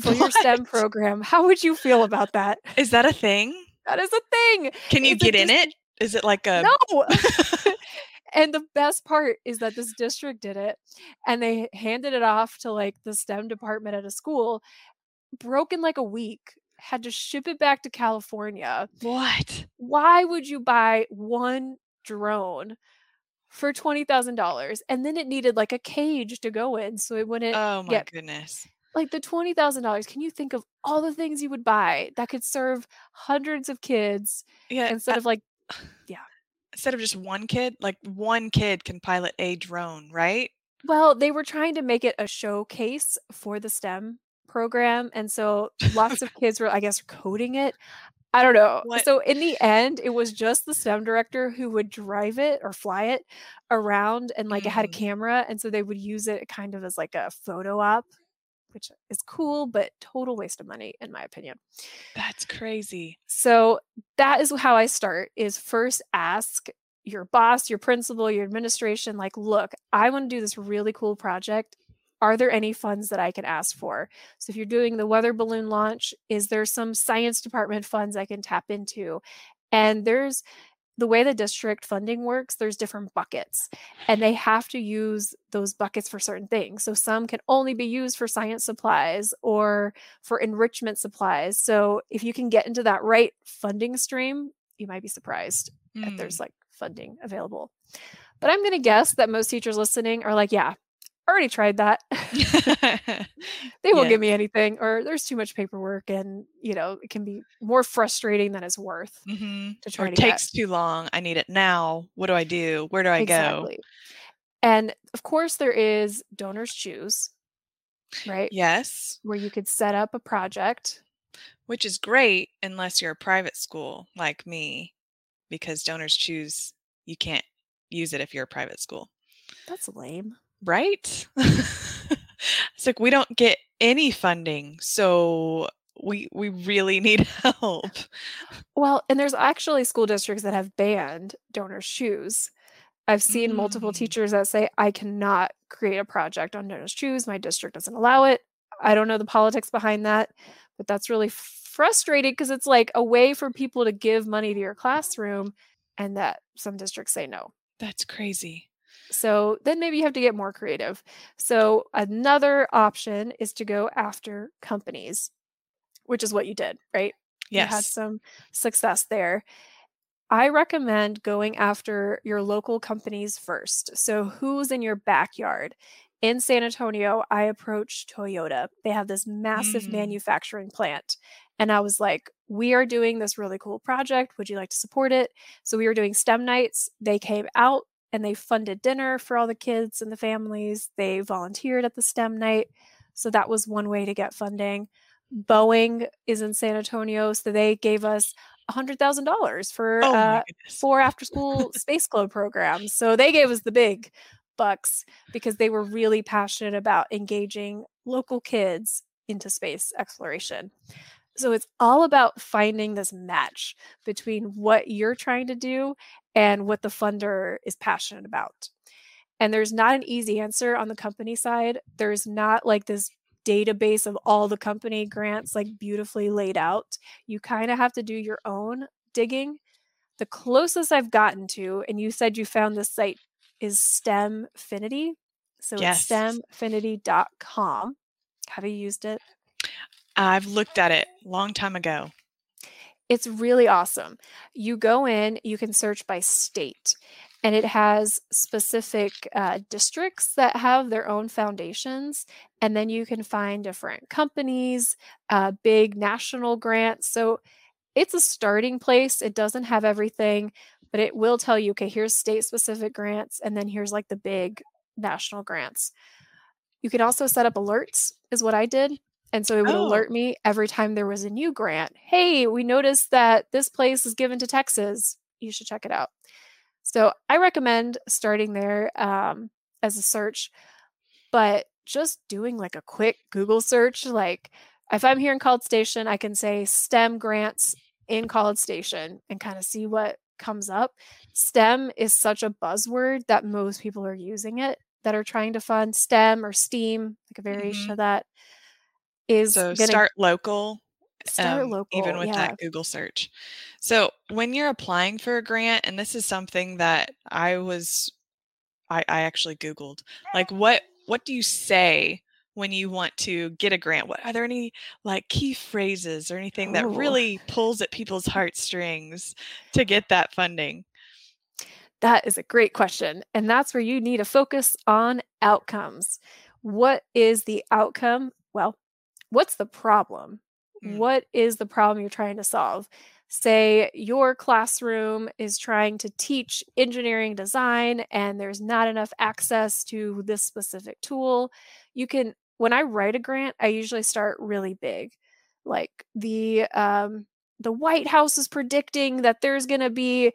for 0.00 0.12
your 0.12 0.30
STEM 0.40 0.64
program, 0.64 1.20
how 1.22 1.44
would 1.46 1.62
you 1.62 1.74
feel 1.76 2.04
about 2.04 2.32
that? 2.32 2.58
Is 2.76 2.90
that 2.90 3.04
a 3.04 3.12
thing? 3.12 3.54
That 3.86 3.98
is 3.98 4.10
a 4.12 4.20
thing. 4.30 4.70
Can 4.90 5.04
you 5.04 5.12
It's 5.14 5.22
get 5.24 5.34
in 5.34 5.48
dis- 5.48 5.66
it? 5.66 5.74
Is 6.00 6.14
it 6.14 6.24
like 6.24 6.46
a 6.46 6.62
No. 6.62 7.04
and 8.34 8.52
the 8.54 8.64
best 8.74 9.04
part 9.04 9.36
is 9.44 9.58
that 9.58 9.74
this 9.76 9.92
district 9.98 10.40
did 10.40 10.56
it 10.56 10.76
and 11.26 11.42
they 11.42 11.68
handed 11.72 12.12
it 12.14 12.22
off 12.22 12.58
to 12.58 12.72
like 12.72 12.94
the 13.04 13.14
STEM 13.14 13.48
department 13.48 13.94
at 13.96 14.04
a 14.04 14.10
school, 14.10 14.62
broken 15.38 15.80
like 15.82 15.98
a 15.98 16.02
week, 16.02 16.40
had 16.78 17.02
to 17.04 17.10
ship 17.10 17.46
it 17.46 17.58
back 17.58 17.82
to 17.82 17.90
California. 17.90 18.88
what? 19.02 19.66
Why 19.76 20.24
would 20.24 20.48
you 20.48 20.58
buy 20.60 21.06
one 21.10 21.76
drone 22.04 22.76
for 23.48 23.72
$20,000 23.72 24.78
and 24.88 25.04
then 25.06 25.16
it 25.16 25.26
needed 25.26 25.56
like 25.56 25.72
a 25.72 25.78
cage 25.78 26.40
to 26.40 26.50
go 26.50 26.76
in 26.76 26.96
so 26.98 27.16
it 27.16 27.28
wouldn't 27.28 27.54
Oh 27.54 27.82
my 27.82 27.90
get 27.90 28.10
goodness. 28.10 28.66
Like 28.94 29.10
the 29.10 29.20
$20,000 29.20 30.06
can 30.06 30.20
you 30.20 30.30
think 30.30 30.52
of 30.52 30.64
all 30.84 31.00
the 31.02 31.12
things 31.14 31.42
you 31.42 31.50
would 31.50 31.64
buy 31.64 32.10
that 32.16 32.28
could 32.28 32.44
serve 32.44 32.86
hundreds 33.12 33.68
of 33.68 33.80
kids 33.80 34.44
Yeah. 34.70 34.90
instead 34.90 35.16
of 35.18 35.24
like 35.24 35.40
yeah. 36.08 36.18
instead 36.72 36.94
of 36.94 37.00
just 37.00 37.16
one 37.16 37.46
kid, 37.46 37.74
like 37.80 37.96
one 38.04 38.50
kid 38.50 38.84
can 38.84 39.00
pilot 39.00 39.34
a 39.38 39.56
drone, 39.56 40.10
right? 40.12 40.50
Well, 40.84 41.14
they 41.14 41.30
were 41.30 41.44
trying 41.44 41.74
to 41.76 41.82
make 41.82 42.04
it 42.04 42.14
a 42.18 42.26
showcase 42.26 43.16
for 43.30 43.60
the 43.60 43.68
STEM 43.70 44.18
program. 44.48 45.10
And 45.14 45.30
so 45.30 45.70
lots 45.94 46.22
of 46.22 46.34
kids 46.40 46.58
were, 46.60 46.68
I 46.70 46.80
guess, 46.80 47.00
coding 47.02 47.54
it. 47.54 47.74
I 48.34 48.42
don't 48.42 48.54
know. 48.54 48.80
What? 48.86 49.04
So 49.04 49.18
in 49.20 49.38
the 49.40 49.56
end, 49.60 50.00
it 50.02 50.08
was 50.10 50.32
just 50.32 50.64
the 50.66 50.72
STEM 50.74 51.04
director 51.04 51.50
who 51.50 51.70
would 51.70 51.88
drive 51.90 52.38
it 52.38 52.60
or 52.62 52.72
fly 52.72 53.04
it 53.04 53.22
around 53.70 54.32
and 54.36 54.48
like 54.48 54.64
it 54.66 54.70
had 54.70 54.84
a 54.84 54.88
Mm. 54.88 54.92
camera. 54.92 55.44
And 55.48 55.60
so 55.60 55.68
they 55.70 55.82
would 55.82 55.98
use 55.98 56.26
it 56.28 56.48
kind 56.48 56.74
of 56.74 56.82
as 56.82 56.96
like 56.98 57.14
a 57.14 57.30
photo 57.30 57.78
op, 57.78 58.06
which 58.72 58.90
is 59.10 59.18
cool, 59.26 59.66
but 59.66 59.90
total 60.00 60.36
waste 60.36 60.60
of 60.60 60.66
money, 60.66 60.94
in 61.00 61.12
my 61.12 61.22
opinion. 61.22 61.58
That's 62.14 62.44
crazy. 62.44 63.18
So 63.26 63.80
that 64.18 64.40
is 64.40 64.52
how 64.58 64.76
I 64.76 64.86
start 64.86 65.30
is 65.36 65.58
first 65.58 66.02
ask 66.12 66.68
your 67.04 67.24
boss, 67.26 67.68
your 67.68 67.78
principal, 67.78 68.30
your 68.30 68.44
administration 68.44 69.16
like, 69.16 69.36
"Look, 69.36 69.72
I 69.92 70.10
want 70.10 70.30
to 70.30 70.36
do 70.36 70.40
this 70.40 70.56
really 70.56 70.92
cool 70.92 71.16
project. 71.16 71.76
Are 72.20 72.36
there 72.36 72.50
any 72.50 72.72
funds 72.72 73.08
that 73.08 73.18
I 73.18 73.32
can 73.32 73.44
ask 73.44 73.76
for?" 73.76 74.08
So 74.38 74.50
if 74.50 74.56
you're 74.56 74.66
doing 74.66 74.96
the 74.96 75.06
weather 75.06 75.32
balloon 75.32 75.68
launch, 75.68 76.14
is 76.28 76.48
there 76.48 76.64
some 76.64 76.94
science 76.94 77.40
department 77.40 77.84
funds 77.84 78.16
I 78.16 78.26
can 78.26 78.42
tap 78.42 78.66
into? 78.70 79.20
And 79.72 80.04
there's 80.04 80.42
the 81.02 81.08
way 81.08 81.24
the 81.24 81.34
district 81.34 81.84
funding 81.84 82.22
works, 82.22 82.54
there's 82.54 82.76
different 82.76 83.12
buckets 83.12 83.68
and 84.06 84.22
they 84.22 84.34
have 84.34 84.68
to 84.68 84.78
use 84.78 85.34
those 85.50 85.74
buckets 85.74 86.08
for 86.08 86.20
certain 86.20 86.46
things. 86.46 86.84
So 86.84 86.94
some 86.94 87.26
can 87.26 87.40
only 87.48 87.74
be 87.74 87.86
used 87.86 88.16
for 88.16 88.28
science 88.28 88.62
supplies 88.62 89.34
or 89.42 89.94
for 90.22 90.38
enrichment 90.38 90.98
supplies. 90.98 91.58
So 91.58 92.02
if 92.08 92.22
you 92.22 92.32
can 92.32 92.50
get 92.50 92.68
into 92.68 92.84
that 92.84 93.02
right 93.02 93.34
funding 93.44 93.96
stream, 93.96 94.52
you 94.78 94.86
might 94.86 95.02
be 95.02 95.08
surprised 95.08 95.72
if 95.96 96.14
Mm. 96.14 96.16
there's 96.18 96.38
like 96.38 96.54
funding 96.70 97.16
available. 97.20 97.72
But 98.38 98.50
I'm 98.50 98.60
going 98.60 98.70
to 98.70 98.78
guess 98.78 99.16
that 99.16 99.28
most 99.28 99.48
teachers 99.48 99.76
listening 99.76 100.24
are 100.24 100.36
like, 100.36 100.52
yeah, 100.52 100.74
already 101.28 101.48
tried 101.48 101.78
that. 101.78 102.00
they 103.82 103.92
won't 103.92 104.08
Yeah. 104.08 104.08
give 104.08 104.20
me 104.20 104.30
anything 104.30 104.78
or 104.80 105.02
there's 105.04 105.24
too 105.24 105.36
much 105.36 105.54
paperwork 105.54 106.10
and, 106.10 106.46
you 106.62 106.74
know, 106.74 106.98
it 107.02 107.10
can 107.10 107.24
be 107.24 107.44
more 107.60 107.82
frustrating 107.82 108.52
than 108.52 108.64
it's 108.64 108.78
worth 108.78 109.26
hmm 109.26 109.70
to 109.82 109.90
try 109.90 110.04
Or 110.04 110.06
to 110.10 110.12
it 110.14 110.16
get. 110.16 110.42
takes 110.42 110.50
too 110.50 110.66
long. 110.66 111.08
I 111.12 111.20
need 111.20 111.36
it 111.36 111.48
now. 111.48 112.08
What 112.14 112.26
do 112.26 112.34
I 112.34 112.44
do? 112.44 112.86
Where 112.90 113.02
do 113.02 113.08
I 113.10 113.22
go? 113.22 113.68
Exactly. 113.68 113.78
And 114.62 114.94
of 115.14 115.22
course 115.22 115.56
there 115.56 115.72
is 115.72 116.24
DonorsChoose, 116.36 117.30
right? 118.26 118.52
Yes, 118.52 119.20
Where 119.22 119.38
you 119.38 119.50
could 119.50 119.68
set 119.68 119.94
up 119.94 120.14
a 120.14 120.20
project 120.20 121.02
which 121.66 121.84
is 121.84 121.98
great 121.98 122.50
unless 122.62 123.00
you're 123.00 123.12
a 123.12 123.16
private 123.16 123.56
school 123.56 124.06
like 124.16 124.46
me, 124.46 124.94
because 125.50 125.84
DonorsChoose 125.84 126.72
you 127.06 127.16
can't 127.16 127.44
use 127.90 128.12
it 128.12 128.20
if 128.20 128.34
you're 128.34 128.44
a 128.44 128.48
private 128.48 128.80
school, 128.80 129.10
That's 129.66 129.88
lame. 129.88 130.36
Right? 130.64 131.26
it's 131.36 132.86
like 132.86 133.00
we 133.00 133.10
don't 133.10 133.36
get 133.36 133.58
any 133.80 134.10
funding, 134.10 134.78
so 134.80 135.68
we 136.02 136.28
we 136.32 136.48
really 136.48 137.00
need 137.00 137.20
help. 137.42 137.86
Well, 138.76 139.02
and 139.08 139.18
there's 139.18 139.34
actually 139.34 139.84
school 139.84 140.06
districts 140.06 140.42
that 140.44 140.54
have 140.54 140.76
banned 140.76 141.36
DonorsChoose. 141.52 142.50
I've 143.08 143.22
seen 143.22 143.54
multiple 143.54 143.90
Mm. 143.90 143.96
teachers 143.96 144.30
that 144.30 144.46
say, 144.46 144.68
I 144.78 144.90
cannot 144.92 145.52
create 145.68 145.98
a 145.98 146.04
project 146.04 146.54
on 146.54 146.68
DonorsChoose. 146.68 147.26
My 147.26 147.38
district 147.38 147.74
doesn't 147.74 147.94
allow 147.94 148.24
it. 148.24 148.40
I 148.80 148.94
don't 148.94 149.08
know 149.08 149.18
the 149.18 149.24
politics 149.24 149.70
behind 149.70 150.06
that, 150.06 150.30
but 150.76 150.86
that's 150.86 151.10
really 151.10 151.28
frustrating 151.28 152.32
because 152.32 152.50
it's 152.50 152.66
like 152.66 152.90
a 152.94 153.02
way 153.02 153.34
for 153.34 153.50
people 153.50 153.84
to 153.84 153.92
give 153.92 154.26
money 154.26 154.54
to 154.54 154.60
your 154.60 154.74
classroom 154.74 155.52
and 155.98 156.16
that 156.16 156.40
some 156.56 156.76
districts 156.76 157.12
say 157.12 157.26
no. 157.26 157.52
That's 157.80 158.04
crazy. 158.04 158.70
So 159.10 159.58
then 159.64 159.78
maybe 159.80 159.98
you 159.98 160.04
have 160.04 160.12
to 160.14 160.20
get 160.20 160.34
more 160.34 160.52
creative. 160.52 161.02
So 161.36 161.84
another 161.94 162.66
option 162.72 163.32
is 163.38 163.52
to 163.54 163.64
go 163.64 163.90
after 163.94 164.50
companies, 164.62 165.30
which 166.06 166.22
is 166.22 166.32
what 166.34 166.46
you 166.46 166.54
did, 166.54 166.78
right? 166.94 167.14
You 167.50 167.64
had 167.66 167.86
some 167.88 168.20
success 168.52 169.04
there. 169.04 169.44
I 170.30 170.48
recommend 170.48 171.22
going 171.22 171.56
after 171.56 172.20
your 172.24 172.42
local 172.42 172.80
companies 172.80 173.38
first. 173.38 173.96
So, 173.96 174.24
who's 174.24 174.70
in 174.70 174.82
your 174.82 174.96
backyard? 174.96 175.74
In 176.22 176.40
San 176.40 176.62
Antonio, 176.62 177.22
I 177.30 177.42
approached 177.44 178.14
Toyota. 178.14 178.68
They 178.84 178.90
have 178.90 179.08
this 179.08 179.26
massive 179.26 179.88
Mm. 179.88 179.92
manufacturing 179.92 180.70
plant. 180.70 181.16
And 181.58 181.70
I 181.72 181.80
was 181.80 182.00
like, 182.00 182.30
we 182.48 182.72
are 182.74 182.86
doing 182.86 183.18
this 183.18 183.36
really 183.38 183.58
cool 183.58 183.78
project. 183.80 184.38
Would 184.38 184.48
you 184.48 184.56
like 184.56 184.70
to 184.70 184.76
support 184.76 185.12
it? 185.12 185.32
So, 185.64 185.76
we 185.76 185.86
were 185.86 185.94
doing 185.94 186.14
STEM 186.14 186.44
nights. 186.44 186.88
They 187.00 187.18
came 187.18 187.48
out 187.54 187.86
and 188.12 188.24
they 188.24 188.34
funded 188.34 188.82
dinner 188.82 189.18
for 189.18 189.36
all 189.36 189.46
the 189.46 189.54
kids 189.54 190.02
and 190.02 190.12
the 190.12 190.16
families. 190.16 190.90
They 190.96 191.20
volunteered 191.20 191.84
at 191.84 191.94
the 191.94 192.02
STEM 192.02 192.38
night. 192.38 192.68
So, 193.14 193.30
that 193.30 193.48
was 193.48 193.68
one 193.68 193.88
way 193.88 194.04
to 194.04 194.14
get 194.14 194.34
funding. 194.34 194.88
Boeing 195.34 196.06
is 196.26 196.42
in 196.42 196.54
San 196.54 196.76
Antonio. 196.76 197.32
So, 197.32 197.52
they 197.52 197.76
gave 197.76 198.04
us 198.04 198.34
$100,000 198.70 199.72
for 199.72 200.00
Oh 200.02 200.14
uh, 200.14 200.42
four 200.70 201.00
after 201.00 201.24
school 201.24 201.72
space 201.76 202.06
club 202.06 202.30
programs. 202.30 202.92
So 202.92 203.16
they 203.16 203.32
gave 203.32 203.50
us 203.50 203.60
the 203.60 203.72
big 203.72 204.10
bucks 204.56 205.04
because 205.32 205.56
they 205.56 205.70
were 205.70 205.82
really 205.82 206.22
passionate 206.22 206.74
about 206.74 207.06
engaging 207.10 207.84
local 208.04 208.40
kids 208.40 209.02
into 209.28 209.50
space 209.50 209.92
exploration. 209.98 210.70
So 211.36 211.52
it's 211.52 211.66
all 211.80 212.04
about 212.04 212.40
finding 212.40 212.94
this 212.94 213.12
match 213.12 213.74
between 214.04 214.44
what 214.54 214.88
you're 214.88 215.14
trying 215.14 215.46
to 215.46 215.54
do 215.54 215.94
and 216.34 216.66
what 216.66 216.82
the 216.82 216.88
funder 216.88 217.56
is 217.64 217.76
passionate 217.76 218.24
about. 218.24 218.68
And 219.40 219.52
there's 219.52 219.72
not 219.72 219.94
an 219.94 220.04
easy 220.04 220.38
answer 220.40 220.76
on 220.76 220.88
the 220.88 220.94
company 220.94 221.34
side. 221.34 221.80
There's 221.96 222.26
not 222.26 222.64
like 222.64 222.84
this 222.86 223.10
database 223.44 224.06
of 224.06 224.16
all 224.24 224.46
the 224.46 224.56
company 224.56 225.04
grants 225.04 225.54
like 225.54 225.66
beautifully 225.78 226.30
laid 226.30 226.56
out. 226.56 226.96
You 227.26 227.40
kind 227.40 227.70
of 227.70 227.78
have 227.78 227.92
to 227.94 228.02
do 228.02 228.14
your 228.14 228.38
own 228.44 228.86
digging. 229.12 229.58
The 230.18 230.26
closest 230.26 230.92
I've 230.92 231.10
gotten 231.10 231.48
to, 231.48 231.84
and 231.88 232.00
you 232.00 232.10
said 232.12 232.38
you 232.38 232.44
found 232.44 232.76
this 232.76 232.90
site, 232.90 233.18
is 233.58 233.78
STEMfinity. 233.80 235.12
So 235.60 235.76
Yes. 235.78 236.08
it's 236.08 236.40
stemfinity.com. 236.60 237.96
Have 238.48 238.64
you 238.64 238.72
used 238.72 239.04
it? 239.04 239.20
I've 240.16 240.46
looked 240.46 240.78
at 240.78 240.90
it 240.90 241.08
a 241.24 241.28
long 241.28 241.54
time 241.54 241.74
ago. 241.74 242.10
It's 243.12 243.26
really 243.26 243.68
awesome. 243.68 244.16
You 244.54 244.78
go 244.78 245.06
in, 245.06 245.38
you 245.44 245.58
can 245.58 245.74
search 245.74 246.06
by 246.06 246.20
state, 246.20 246.96
and 247.44 247.54
it 247.54 247.66
has 247.66 248.22
specific 248.32 249.28
uh, 249.34 249.58
districts 249.68 250.34
that 250.36 250.56
have 250.56 250.88
their 250.88 251.06
own 251.06 251.28
foundations. 251.28 252.24
And 252.62 252.74
then 252.74 252.88
you 252.88 253.04
can 253.04 253.22
find 253.22 253.62
different 253.62 254.08
companies, 254.08 254.96
uh, 255.28 255.52
big 255.62 255.94
national 255.94 256.56
grants. 256.56 257.06
So 257.06 257.40
it's 257.94 258.14
a 258.14 258.20
starting 258.20 258.78
place. 258.78 259.20
It 259.20 259.34
doesn't 259.34 259.64
have 259.64 259.84
everything, 259.84 260.50
but 260.90 261.00
it 261.00 261.14
will 261.14 261.36
tell 261.36 261.58
you, 261.58 261.72
okay, 261.72 261.90
here's 261.90 262.16
state 262.16 262.44
specific 262.44 262.94
grants, 262.94 263.40
and 263.44 263.54
then 263.54 263.68
here's 263.68 263.92
like 263.92 264.08
the 264.08 264.16
big 264.16 264.62
national 264.96 265.42
grants. 265.42 265.92
You 266.80 266.88
can 266.88 267.02
also 267.02 267.26
set 267.26 267.44
up 267.44 267.56
alerts, 267.56 268.12
is 268.30 268.42
what 268.42 268.54
I 268.54 268.64
did. 268.64 268.98
And 269.32 269.46
so 269.46 269.56
it 269.58 269.66
would 269.66 269.74
Oh. 269.74 269.82
alert 269.86 270.10
me 270.10 270.36
every 270.44 270.68
time 270.68 270.94
there 270.94 271.06
was 271.06 271.24
a 271.24 271.30
new 271.30 271.52
grant. 271.52 271.96
Hey, 271.96 272.46
we 272.46 272.64
noticed 272.64 273.10
that 273.10 273.46
this 273.52 273.68
place 273.68 274.04
is 274.06 274.14
given 274.14 274.38
to 274.40 274.46
Texas. 274.46 275.16
You 275.40 275.50
should 275.52 275.66
check 275.66 275.84
it 275.86 275.92
out. 275.92 276.10
So 276.82 277.12
I 277.28 277.38
recommend 277.38 277.98
starting 278.08 278.52
there 278.52 278.90
um, 279.00 279.50
as 279.82 279.96
a 279.96 280.02
search, 280.02 280.50
but 281.30 281.66
just 281.86 282.20
doing 282.28 282.56
like 282.56 282.76
a 282.76 282.82
quick 282.82 283.16
Google 283.30 283.60
search. 283.60 284.06
Like 284.06 284.50
if 284.92 285.04
I'm 285.04 285.18
here 285.18 285.32
in 285.32 285.38
College 285.38 285.62
Station, 285.62 286.06
I 286.06 286.16
can 286.16 286.34
say 286.34 286.64
STEM 286.64 287.18
grants 287.18 287.74
in 288.08 288.28
College 288.28 288.58
Station 288.58 289.20
and 289.30 289.40
kind 289.40 289.58
of 289.58 289.64
see 289.64 289.86
what 289.86 290.16
comes 290.38 290.70
up. 290.70 290.92
STEM 291.34 291.90
is 291.96 292.14
such 292.14 292.42
a 292.42 292.50
buzzword 292.50 293.26
that 293.28 293.44
most 293.44 293.80
people 293.80 294.06
are 294.06 294.14
using 294.14 294.58
it 294.58 294.78
that 295.04 295.14
are 295.14 295.24
trying 295.24 295.52
to 295.54 295.60
fund 295.60 295.94
STEM 295.96 296.44
or 296.44 296.52
STEAM, 296.52 297.16
like 297.30 297.38
a 297.38 297.42
variation 297.42 297.90
Mhm. 297.90 297.92
of 297.92 297.96
that. 297.98 298.26
Is 299.32 299.54
So 299.54 299.74
gonna 299.74 299.86
start 299.86 300.10
local, 300.18 300.80
start 301.26 301.62
um, 301.62 301.70
local, 301.70 301.98
even 301.98 302.18
with 302.18 302.28
yeah. 302.28 302.48
that 302.48 302.58
Google 302.58 302.84
search. 302.84 303.30
So 303.80 304.10
when 304.30 304.54
you're 304.54 304.68
applying 304.68 305.18
for 305.18 305.38
a 305.38 305.42
grant, 305.42 305.84
and 305.84 305.98
this 305.98 306.14
is 306.14 306.26
something 306.26 306.76
that 306.76 307.10
I 307.30 307.58
was, 307.58 308.12
I, 308.90 309.04
I 309.08 309.22
actually 309.22 309.56
Googled, 309.56 310.02
like 310.34 310.50
what 310.50 310.82
what 311.06 311.24
do 311.24 311.32
you 311.32 311.42
say 311.42 312.22
when 312.54 312.72
you 312.72 312.90
want 312.90 313.16
to 313.16 313.50
get 313.50 313.72
a 313.72 313.78
grant? 313.78 314.08
What 314.08 314.24
are 314.24 314.32
there 314.32 314.44
any 314.44 314.72
like 315.04 315.28
key 315.28 315.54
phrases 315.54 316.30
or 316.30 316.36
anything 316.36 316.72
that 316.72 316.86
really 316.86 317.40
pulls 317.48 317.80
at 317.80 317.90
people's 317.90 318.26
heartstrings 318.26 319.34
to 319.72 319.84
get 319.84 320.08
that 320.10 320.34
funding? 320.34 320.84
That 322.00 322.26
is 322.26 322.36
a 322.36 322.42
great 322.42 322.72
question. 322.72 323.22
And 323.32 323.48
that's 323.48 323.72
where 323.72 323.80
you 323.80 324.00
need 324.00 324.16
to 324.18 324.24
focus 324.24 324.76
on 324.86 325.22
outcomes. 325.40 326.18
What 326.60 327.04
is 327.14 327.44
the 327.44 327.64
outcome? 327.70 328.32
Well, 328.52 328.76
what's 329.32 329.56
the 329.56 329.66
problem? 329.66 330.40
Mm. 330.84 330.98
What 330.98 331.24
is 331.32 331.56
the 331.56 331.66
problem 331.66 332.00
you're 332.00 332.10
trying 332.10 332.36
to 332.36 332.44
solve? 332.44 332.86
Say 333.28 333.90
your 333.94 334.34
classroom 334.34 335.30
is 335.38 335.56
trying 335.56 335.96
to 335.98 336.10
teach 336.18 336.62
engineering 336.76 337.34
design 337.34 338.00
and 338.10 338.38
there's 338.38 338.60
not 338.60 338.88
enough 338.88 339.12
access 339.18 339.84
to 339.84 340.22
this 340.26 340.42
specific 340.42 341.00
tool. 341.00 341.50
You 341.94 342.06
can, 342.06 342.34
when 342.58 342.74
I 342.74 342.82
write 342.82 343.14
a 343.14 343.18
grant, 343.18 343.56
I 343.58 343.68
usually 343.68 344.02
start 344.02 344.36
really 344.38 344.74
big. 344.74 345.12
Like 345.64 346.04
the, 346.14 346.66
um, 346.74 347.26
the 347.58 347.72
White 347.72 348.06
House 348.06 348.36
is 348.36 348.48
predicting 348.48 349.22
that 349.22 349.40
there's 349.40 349.64
going 349.64 349.80
to 349.80 349.90
be 349.90 350.32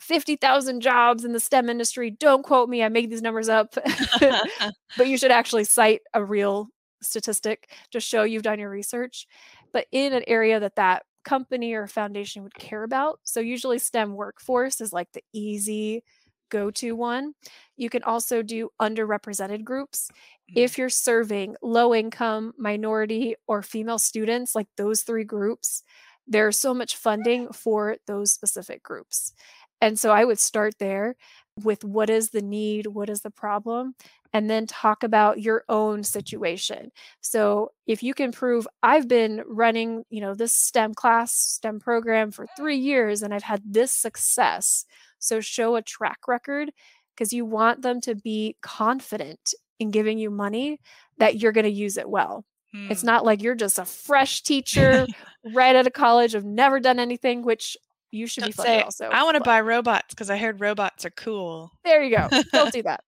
50,000 0.00 0.80
jobs 0.80 1.24
in 1.24 1.32
the 1.32 1.40
STEM 1.40 1.68
industry. 1.68 2.10
Don't 2.10 2.44
quote 2.44 2.70
me, 2.70 2.82
I 2.82 2.88
made 2.88 3.10
these 3.10 3.20
numbers 3.20 3.50
up. 3.50 3.74
but 4.96 5.06
you 5.06 5.18
should 5.18 5.32
actually 5.32 5.64
cite 5.64 6.00
a 6.14 6.24
real 6.24 6.70
statistic 7.02 7.70
to 7.92 8.00
show 8.00 8.22
you've 8.22 8.42
done 8.42 8.58
your 8.58 8.70
research, 8.70 9.26
but 9.72 9.86
in 9.92 10.12
an 10.12 10.24
area 10.26 10.60
that 10.60 10.76
that 10.76 11.04
company 11.24 11.74
or 11.74 11.86
foundation 11.86 12.42
would 12.42 12.54
care 12.54 12.84
about. 12.84 13.20
So 13.22 13.40
usually 13.40 13.78
STEM 13.78 14.14
workforce 14.14 14.80
is 14.80 14.92
like 14.92 15.12
the 15.12 15.22
easy 15.32 16.02
go 16.50 16.70
to 16.70 16.92
one. 16.92 17.34
You 17.76 17.90
can 17.90 18.02
also 18.02 18.42
do 18.42 18.70
underrepresented 18.80 19.64
groups. 19.64 20.08
Hmm. 20.50 20.58
If 20.58 20.78
you're 20.78 20.88
serving 20.88 21.56
low 21.62 21.94
income, 21.94 22.54
minority, 22.56 23.36
or 23.46 23.62
female 23.62 23.98
students, 23.98 24.54
like 24.54 24.68
those 24.76 25.02
three 25.02 25.24
groups, 25.24 25.82
there's 26.26 26.58
so 26.58 26.74
much 26.74 26.96
funding 26.96 27.52
for 27.52 27.96
those 28.06 28.32
specific 28.32 28.82
groups. 28.82 29.32
And 29.80 29.98
so 29.98 30.10
I 30.12 30.24
would 30.24 30.38
start 30.38 30.74
there 30.78 31.16
with 31.62 31.84
what 31.84 32.10
is 32.10 32.30
the 32.30 32.42
need, 32.42 32.86
what 32.86 33.08
is 33.10 33.20
the 33.22 33.30
problem, 33.30 33.94
and 34.32 34.48
then 34.50 34.66
talk 34.66 35.02
about 35.02 35.40
your 35.40 35.64
own 35.68 36.02
situation. 36.04 36.90
So 37.20 37.72
if 37.86 38.02
you 38.02 38.14
can 38.14 38.32
prove 38.32 38.66
I've 38.82 39.08
been 39.08 39.42
running, 39.46 40.04
you 40.10 40.20
know, 40.20 40.34
this 40.34 40.54
STEM 40.54 40.94
class, 40.94 41.32
STEM 41.34 41.80
program 41.80 42.30
for 42.30 42.46
3 42.56 42.76
years 42.76 43.22
and 43.22 43.32
I've 43.34 43.42
had 43.42 43.62
this 43.64 43.92
success. 43.92 44.84
So 45.18 45.40
show 45.40 45.76
a 45.76 45.82
track 45.82 46.28
record 46.28 46.70
because 47.14 47.32
you 47.32 47.44
want 47.44 47.82
them 47.82 48.00
to 48.02 48.14
be 48.14 48.56
confident 48.62 49.54
in 49.78 49.90
giving 49.90 50.18
you 50.18 50.30
money 50.30 50.78
that 51.18 51.36
you're 51.38 51.52
going 51.52 51.64
to 51.64 51.70
use 51.70 51.96
it 51.96 52.08
well. 52.08 52.44
It's 52.88 53.02
Hmm. 53.02 53.04
not 53.04 53.24
like 53.24 53.42
you're 53.42 53.54
just 53.54 53.78
a 53.78 53.84
fresh 53.84 54.42
teacher 54.42 55.08
right 55.44 55.76
out 55.76 55.86
of 55.86 55.92
college 55.92 56.32
have 56.32 56.44
never 56.44 56.80
done 56.80 56.98
anything 56.98 57.42
which 57.42 57.76
you 58.10 58.26
should 58.26 58.44
be 58.44 58.52
Don't 58.52 58.66
funded 58.66 58.80
say, 58.80 58.82
also. 58.82 59.04
I 59.06 59.22
want 59.24 59.36
to 59.36 59.42
buy 59.42 59.60
robots 59.60 60.14
because 60.14 60.30
I 60.30 60.36
heard 60.36 60.60
robots 60.60 61.04
are 61.04 61.10
cool. 61.10 61.72
there 61.84 62.02
you 62.02 62.16
go. 62.16 62.28
Don't 62.52 62.72
do 62.72 62.82
that. 62.84 63.02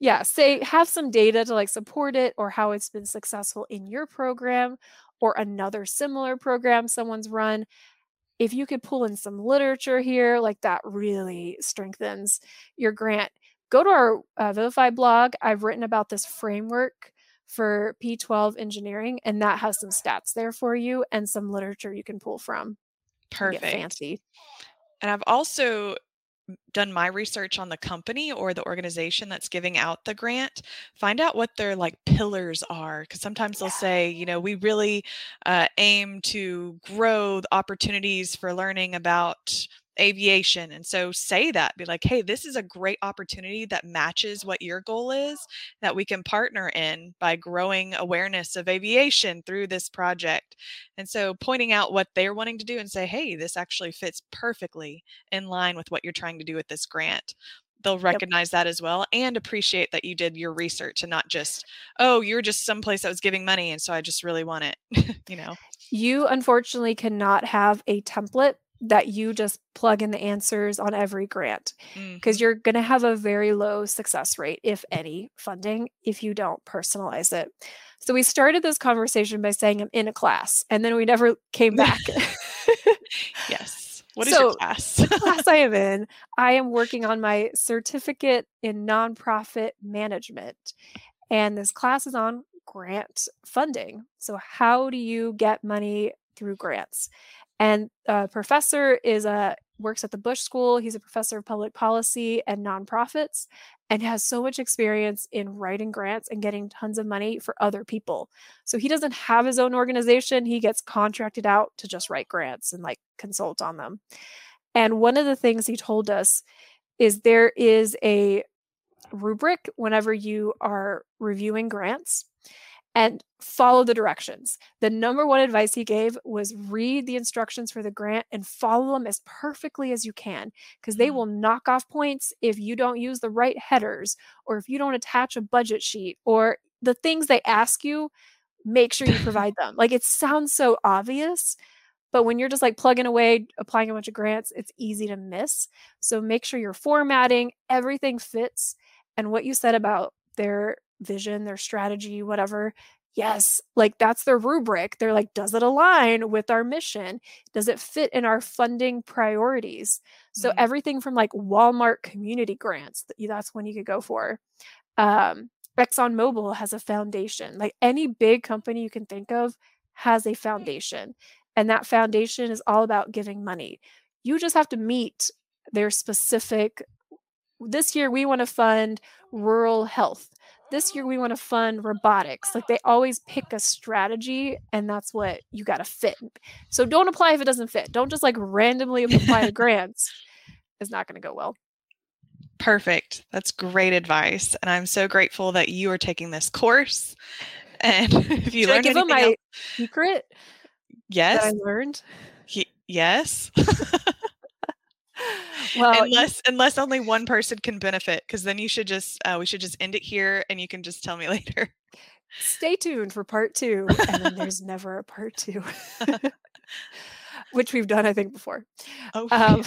Yeah, 0.00 0.22
say 0.22 0.62
have 0.62 0.88
some 0.88 1.10
data 1.10 1.44
to 1.44 1.54
like 1.54 1.68
support 1.68 2.14
it 2.14 2.34
or 2.36 2.50
how 2.50 2.70
it's 2.70 2.88
been 2.88 3.06
successful 3.06 3.66
in 3.68 3.86
your 3.86 4.06
program 4.06 4.76
or 5.20 5.34
another 5.36 5.84
similar 5.84 6.36
program 6.36 6.86
someone's 6.86 7.28
run. 7.28 7.64
If 8.38 8.54
you 8.54 8.66
could 8.66 8.84
pull 8.84 9.04
in 9.04 9.16
some 9.16 9.40
literature 9.40 10.00
here, 10.00 10.38
like 10.38 10.60
that 10.60 10.80
really 10.84 11.58
strengthens 11.60 12.40
your 12.76 12.92
grant. 12.92 13.32
Go 13.70 13.82
to 13.82 13.90
our 13.90 14.20
uh, 14.36 14.52
Vivify 14.52 14.90
blog. 14.90 15.32
I've 15.42 15.64
written 15.64 15.82
about 15.82 16.08
this 16.08 16.24
framework 16.24 17.12
for 17.48 17.96
P12 18.02 18.54
engineering, 18.58 19.18
and 19.24 19.42
that 19.42 19.58
has 19.58 19.80
some 19.80 19.90
stats 19.90 20.32
there 20.34 20.52
for 20.52 20.76
you 20.76 21.04
and 21.10 21.28
some 21.28 21.50
literature 21.50 21.92
you 21.92 22.04
can 22.04 22.20
pull 22.20 22.38
from. 22.38 22.76
Perfect. 23.30 23.64
fancy. 23.64 24.20
And 25.00 25.10
I've 25.10 25.22
also 25.26 25.96
done 26.72 26.90
my 26.90 27.08
research 27.08 27.58
on 27.58 27.68
the 27.68 27.76
company 27.76 28.32
or 28.32 28.54
the 28.54 28.64
organization 28.64 29.28
that's 29.28 29.50
giving 29.50 29.76
out 29.76 30.04
the 30.04 30.14
grant. 30.14 30.62
Find 30.94 31.20
out 31.20 31.36
what 31.36 31.50
their 31.56 31.76
like 31.76 31.94
pillars 32.06 32.62
are, 32.70 33.02
because 33.02 33.20
sometimes 33.20 33.58
they'll 33.58 33.70
say, 33.70 34.08
you 34.08 34.24
know, 34.24 34.40
we 34.40 34.54
really 34.54 35.04
uh, 35.44 35.66
aim 35.76 36.20
to 36.22 36.80
grow 36.86 37.40
the 37.42 37.48
opportunities 37.52 38.34
for 38.34 38.54
learning 38.54 38.94
about 38.94 39.66
aviation. 40.00 40.72
And 40.72 40.84
so 40.84 41.12
say 41.12 41.50
that, 41.52 41.76
be 41.76 41.84
like, 41.84 42.04
hey, 42.04 42.22
this 42.22 42.44
is 42.44 42.56
a 42.56 42.62
great 42.62 42.98
opportunity 43.02 43.64
that 43.66 43.84
matches 43.84 44.44
what 44.44 44.62
your 44.62 44.80
goal 44.80 45.10
is 45.10 45.38
that 45.82 45.96
we 45.96 46.04
can 46.04 46.22
partner 46.22 46.70
in 46.74 47.14
by 47.20 47.36
growing 47.36 47.94
awareness 47.94 48.56
of 48.56 48.68
aviation 48.68 49.42
through 49.42 49.66
this 49.66 49.88
project. 49.88 50.56
And 50.96 51.08
so 51.08 51.34
pointing 51.34 51.72
out 51.72 51.92
what 51.92 52.08
they're 52.14 52.34
wanting 52.34 52.58
to 52.58 52.64
do 52.64 52.78
and 52.78 52.90
say, 52.90 53.06
hey, 53.06 53.34
this 53.36 53.56
actually 53.56 53.92
fits 53.92 54.22
perfectly 54.32 55.04
in 55.32 55.46
line 55.48 55.76
with 55.76 55.90
what 55.90 56.04
you're 56.04 56.12
trying 56.12 56.38
to 56.38 56.44
do 56.44 56.54
with 56.54 56.68
this 56.68 56.86
grant. 56.86 57.34
They'll 57.84 57.98
recognize 57.98 58.50
that 58.50 58.66
as 58.66 58.82
well 58.82 59.06
and 59.12 59.36
appreciate 59.36 59.92
that 59.92 60.04
you 60.04 60.14
did 60.16 60.36
your 60.36 60.52
research 60.52 61.02
and 61.02 61.10
not 61.10 61.28
just, 61.28 61.64
oh, 62.00 62.20
you're 62.20 62.42
just 62.42 62.64
someplace 62.66 63.02
that 63.02 63.08
was 63.08 63.20
giving 63.20 63.44
money. 63.44 63.70
And 63.70 63.80
so 63.80 63.92
I 63.92 64.00
just 64.00 64.24
really 64.24 64.42
want 64.44 64.64
it, 64.64 64.76
you 65.28 65.36
know? 65.36 65.56
You 65.90 66.26
unfortunately 66.26 66.94
cannot 66.94 67.44
have 67.44 67.82
a 67.86 68.02
template 68.02 68.54
that 68.80 69.08
you 69.08 69.32
just 69.32 69.60
plug 69.74 70.02
in 70.02 70.10
the 70.10 70.20
answers 70.20 70.78
on 70.78 70.94
every 70.94 71.26
grant 71.26 71.74
Mm, 71.94 72.14
because 72.14 72.40
you're 72.40 72.54
going 72.54 72.74
to 72.74 72.82
have 72.82 73.04
a 73.04 73.16
very 73.16 73.52
low 73.52 73.86
success 73.86 74.38
rate, 74.38 74.60
if 74.62 74.84
any, 74.90 75.30
funding 75.36 75.88
if 76.02 76.22
you 76.22 76.34
don't 76.34 76.64
personalize 76.64 77.32
it. 77.32 77.50
So 77.98 78.14
we 78.14 78.22
started 78.22 78.62
this 78.62 78.78
conversation 78.78 79.42
by 79.42 79.50
saying 79.50 79.80
I'm 79.80 79.90
in 79.92 80.08
a 80.08 80.12
class, 80.12 80.64
and 80.70 80.84
then 80.84 80.94
we 80.94 81.04
never 81.04 81.36
came 81.52 81.76
back. 81.76 81.98
yes. 83.48 84.02
What 84.14 84.26
is 84.26 84.38
your 84.38 84.54
class? 84.54 84.96
the 84.96 85.06
class 85.06 85.46
I 85.46 85.56
am 85.56 85.74
in, 85.74 86.08
I 86.38 86.52
am 86.52 86.70
working 86.70 87.04
on 87.04 87.20
my 87.20 87.50
certificate 87.54 88.46
in 88.62 88.86
nonprofit 88.86 89.70
management. 89.82 90.56
And 91.30 91.56
this 91.56 91.70
class 91.70 92.06
is 92.06 92.14
on 92.14 92.44
grant 92.66 93.28
funding. 93.44 94.04
So, 94.18 94.38
how 94.42 94.90
do 94.90 94.96
you 94.96 95.34
get 95.34 95.62
money 95.62 96.12
through 96.36 96.56
grants? 96.56 97.10
And 97.58 97.90
a 98.06 98.28
professor 98.28 98.94
is 99.02 99.24
a 99.24 99.56
works 99.78 100.04
at 100.04 100.10
the 100.10 100.18
Bush 100.18 100.40
School. 100.40 100.78
He's 100.78 100.94
a 100.94 101.00
professor 101.00 101.38
of 101.38 101.44
public 101.44 101.72
policy 101.72 102.42
and 102.46 102.64
nonprofits 102.64 103.46
and 103.90 104.02
has 104.02 104.22
so 104.22 104.42
much 104.42 104.58
experience 104.58 105.28
in 105.32 105.56
writing 105.56 105.90
grants 105.90 106.28
and 106.28 106.42
getting 106.42 106.68
tons 106.68 106.98
of 106.98 107.06
money 107.06 107.38
for 107.38 107.54
other 107.60 107.84
people. 107.84 108.28
So 108.64 108.76
he 108.78 108.88
doesn't 108.88 109.14
have 109.14 109.46
his 109.46 109.58
own 109.58 109.74
organization. 109.74 110.46
He 110.46 110.60
gets 110.60 110.80
contracted 110.80 111.46
out 111.46 111.72
to 111.78 111.88
just 111.88 112.10
write 112.10 112.28
grants 112.28 112.72
and 112.72 112.82
like 112.82 112.98
consult 113.16 113.62
on 113.62 113.76
them. 113.76 114.00
And 114.74 115.00
one 115.00 115.16
of 115.16 115.26
the 115.26 115.36
things 115.36 115.66
he 115.66 115.76
told 115.76 116.10
us 116.10 116.42
is 116.98 117.20
there 117.20 117.50
is 117.56 117.96
a 118.02 118.42
rubric 119.12 119.70
whenever 119.76 120.12
you 120.12 120.54
are 120.60 121.04
reviewing 121.18 121.68
grants. 121.68 122.26
And 122.98 123.22
follow 123.40 123.84
the 123.84 123.94
directions. 123.94 124.58
The 124.80 124.90
number 124.90 125.26
one 125.26 125.40
advice 125.40 125.74
he 125.74 125.84
gave 125.84 126.18
was 126.24 126.54
read 126.56 127.06
the 127.06 127.16
instructions 127.16 127.70
for 127.72 127.82
the 127.82 127.92
grant 127.92 128.26
and 128.32 128.46
follow 128.46 128.94
them 128.94 129.06
as 129.06 129.22
perfectly 129.26 129.92
as 129.92 130.04
you 130.04 130.12
can 130.12 130.52
because 130.80 130.96
they 130.96 131.10
Mhm. 131.10 131.14
will 131.14 131.26
knock 131.26 131.68
off 131.68 131.88
points 131.88 132.32
if 132.42 132.58
you 132.58 132.76
don't 132.76 132.98
use 133.00 133.20
the 133.20 133.30
right 133.30 133.58
headers 133.58 134.16
or 134.46 134.58
if 134.58 134.68
you 134.68 134.78
don't 134.78 134.94
attach 134.94 135.36
a 135.36 135.42
budget 135.42 135.82
sheet 135.82 136.18
or 136.24 136.58
the 136.82 136.94
things 136.94 137.26
they 137.28 137.42
ask 137.46 137.84
you, 137.84 138.10
make 138.64 138.92
sure 138.94 139.08
you 139.08 139.18
provide 139.20 139.54
them. 139.58 139.76
Like 139.76 139.92
it 139.92 140.04
sounds 140.04 140.52
so 140.52 140.78
obvious, 140.84 141.56
but 142.12 142.24
when 142.24 142.38
you're 142.38 142.48
just 142.48 142.62
like 142.62 142.76
plugging 142.76 143.06
away, 143.06 143.46
applying 143.58 143.90
a 143.90 143.94
bunch 143.94 144.08
of 144.08 144.14
grants, 144.14 144.52
it's 144.56 144.72
easy 144.78 145.06
to 145.08 145.16
miss. 145.16 145.68
So 146.00 146.20
make 146.20 146.44
sure 146.44 146.60
you're 146.60 146.74
formatting, 146.74 147.52
everything 147.70 148.18
fits. 148.18 148.76
And 149.16 149.30
what 149.32 149.44
you 149.44 149.54
said 149.54 149.74
about 149.74 150.14
their 150.36 150.76
vision, 151.00 151.44
their 151.44 151.56
strategy, 151.56 152.22
whatever, 152.22 152.74
yes, 153.14 153.60
like 153.76 153.98
that's 153.98 154.24
their 154.24 154.38
rubric. 154.38 154.96
They're 154.98 155.12
like, 155.12 155.34
does 155.34 155.54
it 155.54 155.62
align 155.62 156.30
with 156.30 156.50
our 156.50 156.64
mission? 156.64 157.20
Does 157.52 157.68
it 157.68 157.80
fit 157.80 158.10
in 158.12 158.24
our 158.24 158.40
funding 158.40 159.02
priorities? 159.02 160.00
So 160.32 160.50
Mhm. 160.50 160.54
everything 160.58 161.00
from 161.00 161.14
like 161.14 161.30
Walmart 161.32 162.02
community 162.02 162.54
grants, 162.54 163.04
that's 163.18 163.54
one 163.54 163.66
you 163.66 163.74
could 163.74 163.86
go 163.86 164.00
for. 164.00 164.38
Um, 164.96 165.50
ExxonMobil 165.78 166.56
has 166.56 166.72
a 166.72 166.80
foundation. 166.80 167.58
Like 167.58 167.74
any 167.80 168.06
big 168.06 168.42
company 168.42 168.82
you 168.82 168.90
can 168.90 169.06
think 169.06 169.30
of 169.32 169.56
has 169.94 170.26
a 170.26 170.34
foundation. 170.34 171.14
And 171.56 171.70
that 171.70 171.86
foundation 171.86 172.50
is 172.50 172.62
all 172.66 172.82
about 172.82 173.12
giving 173.12 173.44
money. 173.44 173.80
You 174.24 174.38
just 174.38 174.54
have 174.54 174.68
to 174.70 174.76
meet 174.76 175.30
their 175.72 175.90
specific. 175.90 176.82
This 177.60 177.94
year, 177.96 178.10
we 178.10 178.26
want 178.26 178.40
to 178.40 178.46
fund 178.46 179.00
rural 179.32 179.84
health. 179.86 180.30
This 180.70 180.94
year, 180.94 181.06
we 181.06 181.16
want 181.18 181.30
to 181.30 181.36
fund 181.36 181.84
robotics. 181.84 182.54
Like 182.54 182.66
they 182.66 182.78
always 182.84 183.20
pick 183.20 183.52
a 183.52 183.58
strategy, 183.58 184.58
and 184.72 184.88
that's 184.88 185.14
what 185.14 185.40
you 185.50 185.64
got 185.64 185.78
to 185.78 185.84
fit. 185.84 186.16
So 186.68 186.84
don't 186.84 187.08
apply 187.08 187.32
if 187.32 187.40
it 187.40 187.46
doesn't 187.46 187.68
fit. 187.68 187.90
Don't 187.90 188.10
just 188.10 188.22
like 188.22 188.36
randomly 188.38 189.04
apply 189.04 189.46
to 189.46 189.52
grants. 189.60 190.12
It's 190.80 190.90
not 190.90 191.06
going 191.06 191.20
to 191.20 191.26
go 191.26 191.32
well. 191.34 191.56
Perfect. 192.58 193.24
That's 193.30 193.50
great 193.52 193.92
advice. 193.92 194.56
And 194.62 194.68
I'm 194.70 194.86
so 194.86 195.08
grateful 195.08 195.52
that 195.52 195.68
you 195.68 195.90
are 195.90 195.98
taking 195.98 196.30
this 196.30 196.50
course. 196.50 197.14
And 197.80 198.12
if 198.12 198.54
you 198.54 198.66
Should 198.66 198.74
I 198.74 198.82
give 198.82 198.94
them 198.94 199.06
my 199.06 199.22
else, 199.22 199.36
secret 199.76 200.24
yes, 201.08 201.44
that 201.44 201.54
I 201.54 201.56
learned? 201.64 202.02
he- 202.44 202.66
yes. 202.88 203.52
Well, 205.76 206.04
unless 206.04 206.40
unless 206.46 206.78
only 206.78 207.00
one 207.00 207.26
person 207.26 207.58
can 207.62 207.78
benefit, 207.78 208.24
because 208.26 208.42
then 208.44 208.58
you 208.58 208.68
should 208.68 208.86
just 208.86 209.18
uh, 209.24 209.36
we 209.38 209.46
should 209.46 209.60
just 209.60 209.76
end 209.80 209.94
it 209.94 210.02
here, 210.02 210.44
and 210.48 210.60
you 210.60 210.68
can 210.68 210.82
just 210.82 211.02
tell 211.04 211.16
me 211.16 211.28
later. 211.28 211.72
stay 212.40 212.76
tuned 212.76 213.12
for 213.12 213.24
part 213.24 213.54
two. 213.54 213.86
And 214.08 214.22
then 214.22 214.34
there's 214.34 214.60
never 214.62 214.98
a 214.98 215.04
part 215.04 215.36
two, 215.36 215.62
which 217.52 217.72
we've 217.72 217.86
done, 217.86 218.06
I 218.06 218.12
think, 218.12 218.32
before. 218.32 218.64
Oh, 219.14 219.28
Um, 219.30 219.62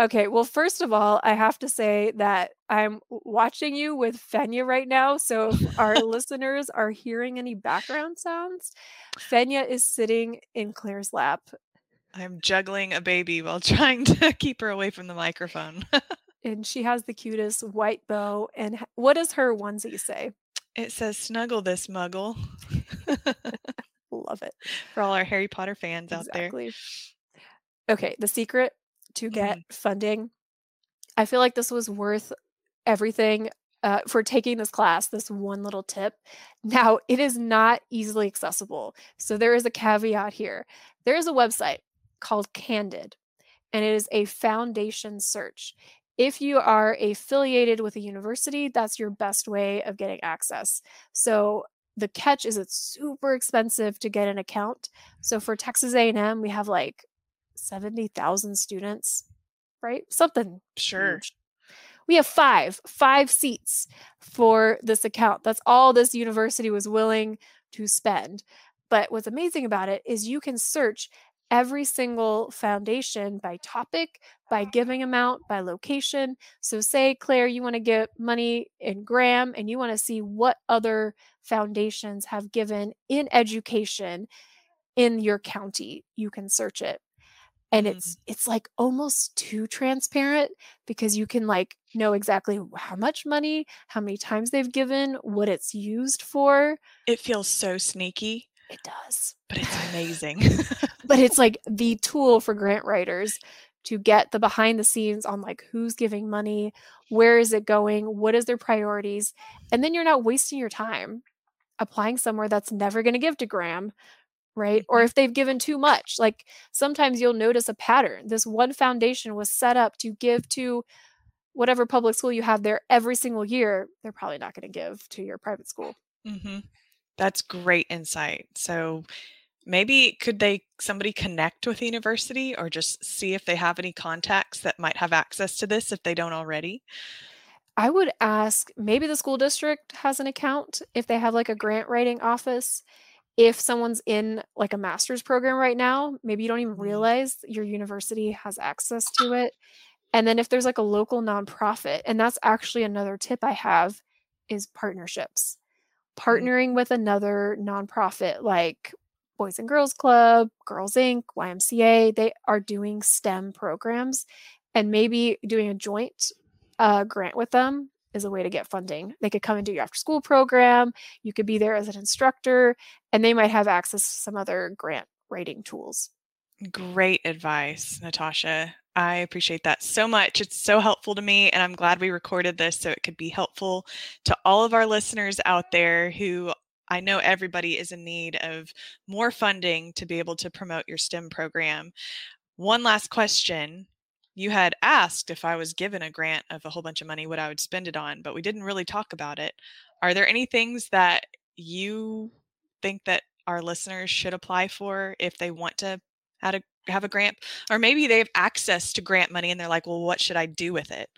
okay, 0.00 0.26
well, 0.28 0.44
first 0.44 0.80
of 0.82 0.92
all, 0.92 1.20
I 1.22 1.34
have 1.34 1.58
to 1.60 1.68
say 1.68 2.12
that 2.16 2.50
I'm 2.68 3.00
watching 3.10 3.76
you 3.76 3.94
with 3.94 4.16
Fenya 4.16 4.66
right 4.66 4.88
now. 4.88 5.16
So 5.18 5.50
if 5.50 5.78
our 5.78 5.96
listeners 5.96 6.68
are 6.70 6.90
hearing 6.90 7.38
any 7.38 7.54
background 7.54 8.18
sounds, 8.18 8.72
Fenya 9.18 9.68
is 9.68 9.84
sitting 9.84 10.40
in 10.54 10.72
Claire's 10.72 11.12
lap 11.12 11.42
I'm 12.14 12.40
juggling 12.40 12.92
a 12.92 13.00
baby 13.00 13.42
while 13.42 13.60
trying 13.60 14.04
to 14.06 14.32
keep 14.32 14.60
her 14.60 14.68
away 14.70 14.90
from 14.90 15.06
the 15.06 15.14
microphone. 15.14 15.84
and 16.44 16.66
she 16.66 16.82
has 16.82 17.04
the 17.04 17.14
cutest 17.14 17.62
white 17.66 18.06
bow. 18.08 18.48
And 18.54 18.78
what 18.96 19.14
does 19.14 19.32
her 19.32 19.54
onesie 19.54 19.98
say? 20.00 20.32
it 20.74 20.90
says 20.90 21.18
"Snuggle 21.18 21.60
this 21.62 21.86
muggle" 21.88 22.36
Love 24.10 24.42
it. 24.42 24.54
for 24.94 25.02
all 25.02 25.12
our 25.14 25.24
Harry 25.24 25.48
Potter 25.48 25.74
fans 25.74 26.12
out 26.12 26.26
there. 26.32 26.44
Exactly. 26.46 26.72
Okay, 27.90 28.14
the 28.18 28.28
secret 28.28 28.72
to 29.14 29.28
get 29.30 29.58
Mhm. 29.58 29.62
funding. 29.72 30.30
I 31.16 31.26
feel 31.26 31.40
like 31.40 31.54
this 31.54 31.70
was 31.70 31.88
worth 31.90 32.32
everything 32.86 33.50
uh, 33.82 34.00
for 34.06 34.22
taking 34.22 34.58
this 34.58 34.70
class. 34.70 35.08
This 35.08 35.30
one 35.30 35.64
little 35.64 35.82
tip. 35.82 36.14
Now, 36.62 37.00
it 37.08 37.18
is 37.18 37.36
not 37.36 37.82
easily 37.90 38.26
accessible. 38.28 38.94
So 39.18 39.36
there 39.36 39.54
is 39.54 39.66
a 39.66 39.70
caveat 39.70 40.34
here. 40.34 40.64
There 41.04 41.16
is 41.16 41.26
a 41.26 41.32
website 41.32 41.78
called 42.22 42.52
Candid, 42.54 43.16
and 43.72 43.84
it 43.84 43.94
is 43.94 44.08
a 44.12 44.24
foundation 44.24 45.20
search. 45.20 45.74
If 46.18 46.40
you 46.40 46.58
are 46.58 46.96
affiliated 47.00 47.80
with 47.80 47.96
a 47.96 48.00
university, 48.00 48.68
that's 48.68 48.98
your 48.98 49.10
best 49.10 49.48
way 49.48 49.82
of 49.82 49.96
getting 49.96 50.22
access. 50.22 50.82
So 51.12 51.64
the 51.96 52.08
catch 52.08 52.46
is 52.46 52.56
it's 52.56 52.76
super 52.76 53.34
expensive 53.34 53.98
to 54.00 54.08
get 54.08 54.28
an 54.28 54.38
account. 54.38 54.88
So 55.20 55.40
for 55.40 55.56
Texas 55.56 55.94
A&M, 55.94 56.40
we 56.40 56.50
have 56.50 56.68
like 56.68 57.04
70,000 57.56 58.56
students, 58.56 59.24
right? 59.82 60.04
Something 60.10 60.60
Sure. 60.76 61.14
huge. 61.14 61.34
We 62.08 62.16
have 62.16 62.26
five, 62.26 62.80
five 62.86 63.30
seats 63.30 63.86
for 64.20 64.78
this 64.82 65.04
account. 65.04 65.44
That's 65.44 65.60
all 65.66 65.92
this 65.92 66.14
university 66.14 66.70
was 66.70 66.88
willing 66.88 67.38
to 67.72 67.86
spend. 67.86 68.42
But 68.90 69.10
what's 69.10 69.26
amazing 69.26 69.64
about 69.64 69.88
it 69.88 70.02
is 70.04 70.28
you 70.28 70.40
can 70.40 70.58
search 70.58 71.08
every 71.52 71.84
single 71.84 72.50
foundation 72.50 73.38
by 73.38 73.58
topic, 73.62 74.20
by 74.50 74.64
giving 74.64 75.02
amount, 75.04 75.42
by 75.48 75.60
location. 75.60 76.36
So, 76.60 76.80
say, 76.80 77.14
Claire, 77.14 77.46
you 77.46 77.62
want 77.62 77.74
to 77.74 77.80
get 77.80 78.08
money 78.18 78.68
in 78.80 79.04
Graham 79.04 79.54
and 79.56 79.70
you 79.70 79.78
want 79.78 79.92
to 79.92 79.98
see 79.98 80.22
what 80.22 80.56
other 80.68 81.14
foundations 81.42 82.24
have 82.26 82.50
given 82.50 82.94
in 83.08 83.28
education 83.32 84.26
in 84.96 85.20
your 85.20 85.38
county, 85.38 86.04
you 86.16 86.30
can 86.30 86.48
search 86.48 86.82
it 86.82 87.00
and 87.72 87.86
Mm. 87.86 87.90
it's 87.90 88.18
it's 88.26 88.46
like 88.46 88.68
almost 88.76 89.34
too 89.36 89.66
transparent 89.66 90.50
because 90.86 91.16
you 91.16 91.26
can 91.26 91.46
like 91.46 91.76
know 91.94 92.12
exactly 92.12 92.60
how 92.76 92.96
much 92.96 93.24
money 93.26 93.64
how 93.88 94.00
many 94.00 94.16
times 94.18 94.50
they've 94.50 94.72
given 94.72 95.14
what 95.22 95.48
it's 95.48 95.74
used 95.74 96.22
for 96.22 96.76
It 97.06 97.18
feels 97.20 97.48
so 97.48 97.78
sneaky, 97.78 98.48
it 98.70 98.80
does 98.84 99.34
but 99.48 99.58
it's 99.58 99.76
amazing. 99.90 100.40
but 101.04 101.18
it's 101.18 101.38
like 101.38 101.58
the 101.66 101.96
tool 101.96 102.40
for 102.40 102.54
grant 102.54 102.84
writers 102.84 103.38
to 103.84 103.98
get 103.98 104.30
the 104.30 104.38
behind 104.38 104.78
the 104.78 104.84
scenes 104.84 105.26
on 105.26 105.40
like 105.40 105.64
who's 105.72 105.94
giving 105.94 106.30
money 106.30 106.72
where 107.08 107.38
is 107.38 107.52
it 107.52 107.64
going 107.64 108.16
what 108.16 108.34
is 108.34 108.44
their 108.44 108.56
priorities 108.56 109.34
and 109.70 109.82
then 109.82 109.94
you're 109.94 110.04
not 110.04 110.24
wasting 110.24 110.58
your 110.58 110.68
time 110.68 111.22
applying 111.78 112.16
somewhere 112.16 112.48
that's 112.48 112.70
never 112.70 113.02
going 113.02 113.14
to 113.14 113.18
give 113.18 113.36
to 113.36 113.46
graham 113.46 113.92
right? 114.54 114.84
Or 114.88 115.02
if 115.02 115.14
they've 115.14 115.32
given 115.32 115.58
too 115.58 115.78
much 115.78 116.16
like 116.18 116.46
sometimes 116.70 117.20
you'll 117.20 117.32
notice 117.32 117.68
a 117.68 117.74
pattern. 117.74 118.28
This 118.28 118.46
one 118.46 118.72
foundation 118.72 119.34
was 119.34 119.50
set 119.50 119.76
up 119.76 119.96
to 119.98 120.12
give 120.12 120.48
to 120.50 120.84
whatever 121.54 121.86
public 121.86 122.14
school 122.14 122.32
you 122.32 122.42
have 122.42 122.62
there 122.62 122.80
every 122.88 123.14
single 123.14 123.44
year 123.44 123.88
they're 124.02 124.12
probably 124.12 124.38
not 124.38 124.54
going 124.54 124.70
to 124.70 124.78
give 124.78 125.06
to 125.10 125.22
your 125.22 125.38
private 125.38 125.68
school. 125.68 125.94
Hmm 126.26 126.58
That's 127.18 127.42
great 127.42 127.86
insight. 127.90 128.46
So 128.56 129.04
maybe 129.66 130.12
could 130.20 130.38
they 130.38 130.64
somebody 130.80 131.12
connect 131.12 131.66
with 131.66 131.78
the 131.78 131.86
university 131.86 132.56
or 132.56 132.70
just 132.70 133.04
see 133.04 133.34
if 133.34 133.44
they 133.44 133.56
have 133.56 133.78
any 133.78 133.92
contacts 133.92 134.60
that 134.60 134.78
might 134.78 134.96
have 134.98 135.12
access 135.12 135.56
to 135.58 135.66
this 135.66 135.92
if 135.92 136.02
they 136.02 136.14
don't 136.14 136.32
already? 136.32 136.82
I 137.76 137.88
would 137.90 138.10
ask 138.20 138.70
maybe 138.76 139.06
the 139.06 139.16
school 139.16 139.38
district 139.38 139.92
has 139.92 140.20
an 140.20 140.26
account 140.26 140.82
if 140.94 141.06
they 141.06 141.18
have 141.18 141.34
like 141.34 141.48
a 141.48 141.54
grant 141.54 141.88
writing 141.88 142.20
office. 142.20 142.82
If 143.36 143.60
someone's 143.60 144.02
in 144.06 144.42
like 144.56 144.72
a 144.72 144.78
master's 144.78 145.22
program 145.22 145.56
right 145.56 145.76
now, 145.76 146.18
maybe 146.24 146.44
you 146.44 146.48
don't 146.48 146.60
even 146.60 146.76
Mhm. 146.76 146.78
realize 146.78 147.38
your 147.48 147.64
university 147.64 148.32
has 148.32 148.58
access 148.58 149.10
to 149.12 149.34
it. 149.34 149.54
And 150.12 150.26
then 150.26 150.38
if 150.38 150.48
there's 150.48 150.64
like 150.66 150.78
a 150.78 150.82
local 150.82 151.22
nonprofit, 151.22 152.02
and 152.06 152.20
that's 152.20 152.38
actually 152.42 152.84
another 152.84 153.18
tip 153.18 153.44
I 153.44 153.52
have 153.52 154.02
is 154.48 154.66
partnerships. 154.68 155.58
Partnering 156.18 156.74
with 156.74 156.90
another 156.90 157.56
nonprofit 157.60 158.42
like 158.42 158.94
Boys 159.38 159.58
and 159.58 159.68
Girls 159.68 159.92
Club, 159.92 160.50
Girls 160.64 160.94
Inc., 160.94 161.24
YMCA, 161.36 162.14
they 162.14 162.32
are 162.46 162.60
doing 162.60 163.02
STEM 163.02 163.52
programs 163.52 164.26
and 164.74 164.90
maybe 164.90 165.38
doing 165.46 165.68
a 165.68 165.74
joint 165.74 166.32
uh, 166.78 167.04
grant 167.04 167.36
with 167.36 167.50
them 167.50 167.90
is 168.14 168.24
a 168.24 168.30
way 168.30 168.42
to 168.42 168.50
get 168.50 168.68
funding. 168.68 169.14
They 169.20 169.30
could 169.30 169.42
come 169.42 169.56
and 169.56 169.64
do 169.64 169.72
your 169.72 169.82
after 169.82 169.96
school 169.96 170.20
program. 170.20 170.92
You 171.22 171.32
could 171.32 171.46
be 171.46 171.58
there 171.58 171.74
as 171.74 171.88
an 171.88 171.96
instructor, 171.96 172.76
and 173.12 173.24
they 173.24 173.34
might 173.34 173.50
have 173.50 173.68
access 173.68 174.02
to 174.02 174.20
some 174.20 174.36
other 174.36 174.72
grant 174.76 175.06
writing 175.30 175.62
tools. 175.62 176.10
Great 176.70 177.20
advice, 177.24 178.00
Natasha. 178.02 178.74
I 178.94 179.16
appreciate 179.16 179.64
that 179.64 179.82
so 179.82 180.06
much. 180.06 180.40
It's 180.40 180.60
so 180.60 180.78
helpful 180.78 181.14
to 181.14 181.22
me, 181.22 181.50
and 181.50 181.62
I'm 181.62 181.74
glad 181.74 182.00
we 182.00 182.10
recorded 182.10 182.58
this 182.58 182.78
so 182.78 182.90
it 182.90 183.02
could 183.02 183.16
be 183.16 183.30
helpful 183.30 183.86
to 184.26 184.36
all 184.44 184.64
of 184.64 184.74
our 184.74 184.86
listeners 184.86 185.40
out 185.46 185.72
there 185.72 186.10
who 186.10 186.52
I 186.92 187.00
know 187.00 187.20
everybody 187.20 187.78
is 187.78 187.90
in 187.90 188.04
need 188.04 188.36
of 188.36 188.70
more 189.08 189.30
funding 189.30 189.94
to 189.94 190.04
be 190.04 190.18
able 190.18 190.36
to 190.36 190.50
promote 190.50 190.84
your 190.86 190.98
STEM 190.98 191.30
program. 191.30 191.90
One 192.56 192.82
last 192.82 193.08
question. 193.08 193.86
You 194.34 194.50
had 194.50 194.74
asked 194.82 195.30
if 195.30 195.42
I 195.42 195.56
was 195.56 195.72
given 195.72 196.02
a 196.02 196.10
grant 196.10 196.44
of 196.50 196.62
a 196.66 196.68
whole 196.68 196.82
bunch 196.82 197.00
of 197.00 197.06
money, 197.06 197.26
what 197.26 197.38
I 197.38 197.48
would 197.48 197.60
spend 197.60 197.88
it 197.88 197.96
on, 197.96 198.20
but 198.20 198.34
we 198.34 198.42
didn't 198.42 198.64
really 198.64 198.84
talk 198.84 199.14
about 199.14 199.38
it. 199.38 199.54
Are 200.02 200.12
there 200.12 200.28
any 200.28 200.44
things 200.44 200.90
that 200.92 201.24
you 201.56 202.30
think 202.82 203.00
that 203.06 203.22
our 203.46 203.62
listeners 203.62 204.10
should 204.10 204.34
apply 204.34 204.68
for 204.68 205.16
if 205.18 205.38
they 205.38 205.50
want 205.50 205.78
to 205.78 205.98
have 206.42 206.56
a, 206.56 206.62
have 206.88 207.04
a 207.04 207.08
grant? 207.08 207.38
Or 207.70 207.78
maybe 207.78 208.06
they 208.06 208.18
have 208.18 208.28
access 208.34 208.92
to 208.92 209.00
grant 209.00 209.32
money 209.32 209.50
and 209.50 209.58
they're 209.58 209.66
like, 209.66 209.86
well, 209.86 210.02
what 210.02 210.20
should 210.20 210.36
I 210.36 210.44
do 210.44 210.74
with 210.74 210.90
it? 210.90 211.08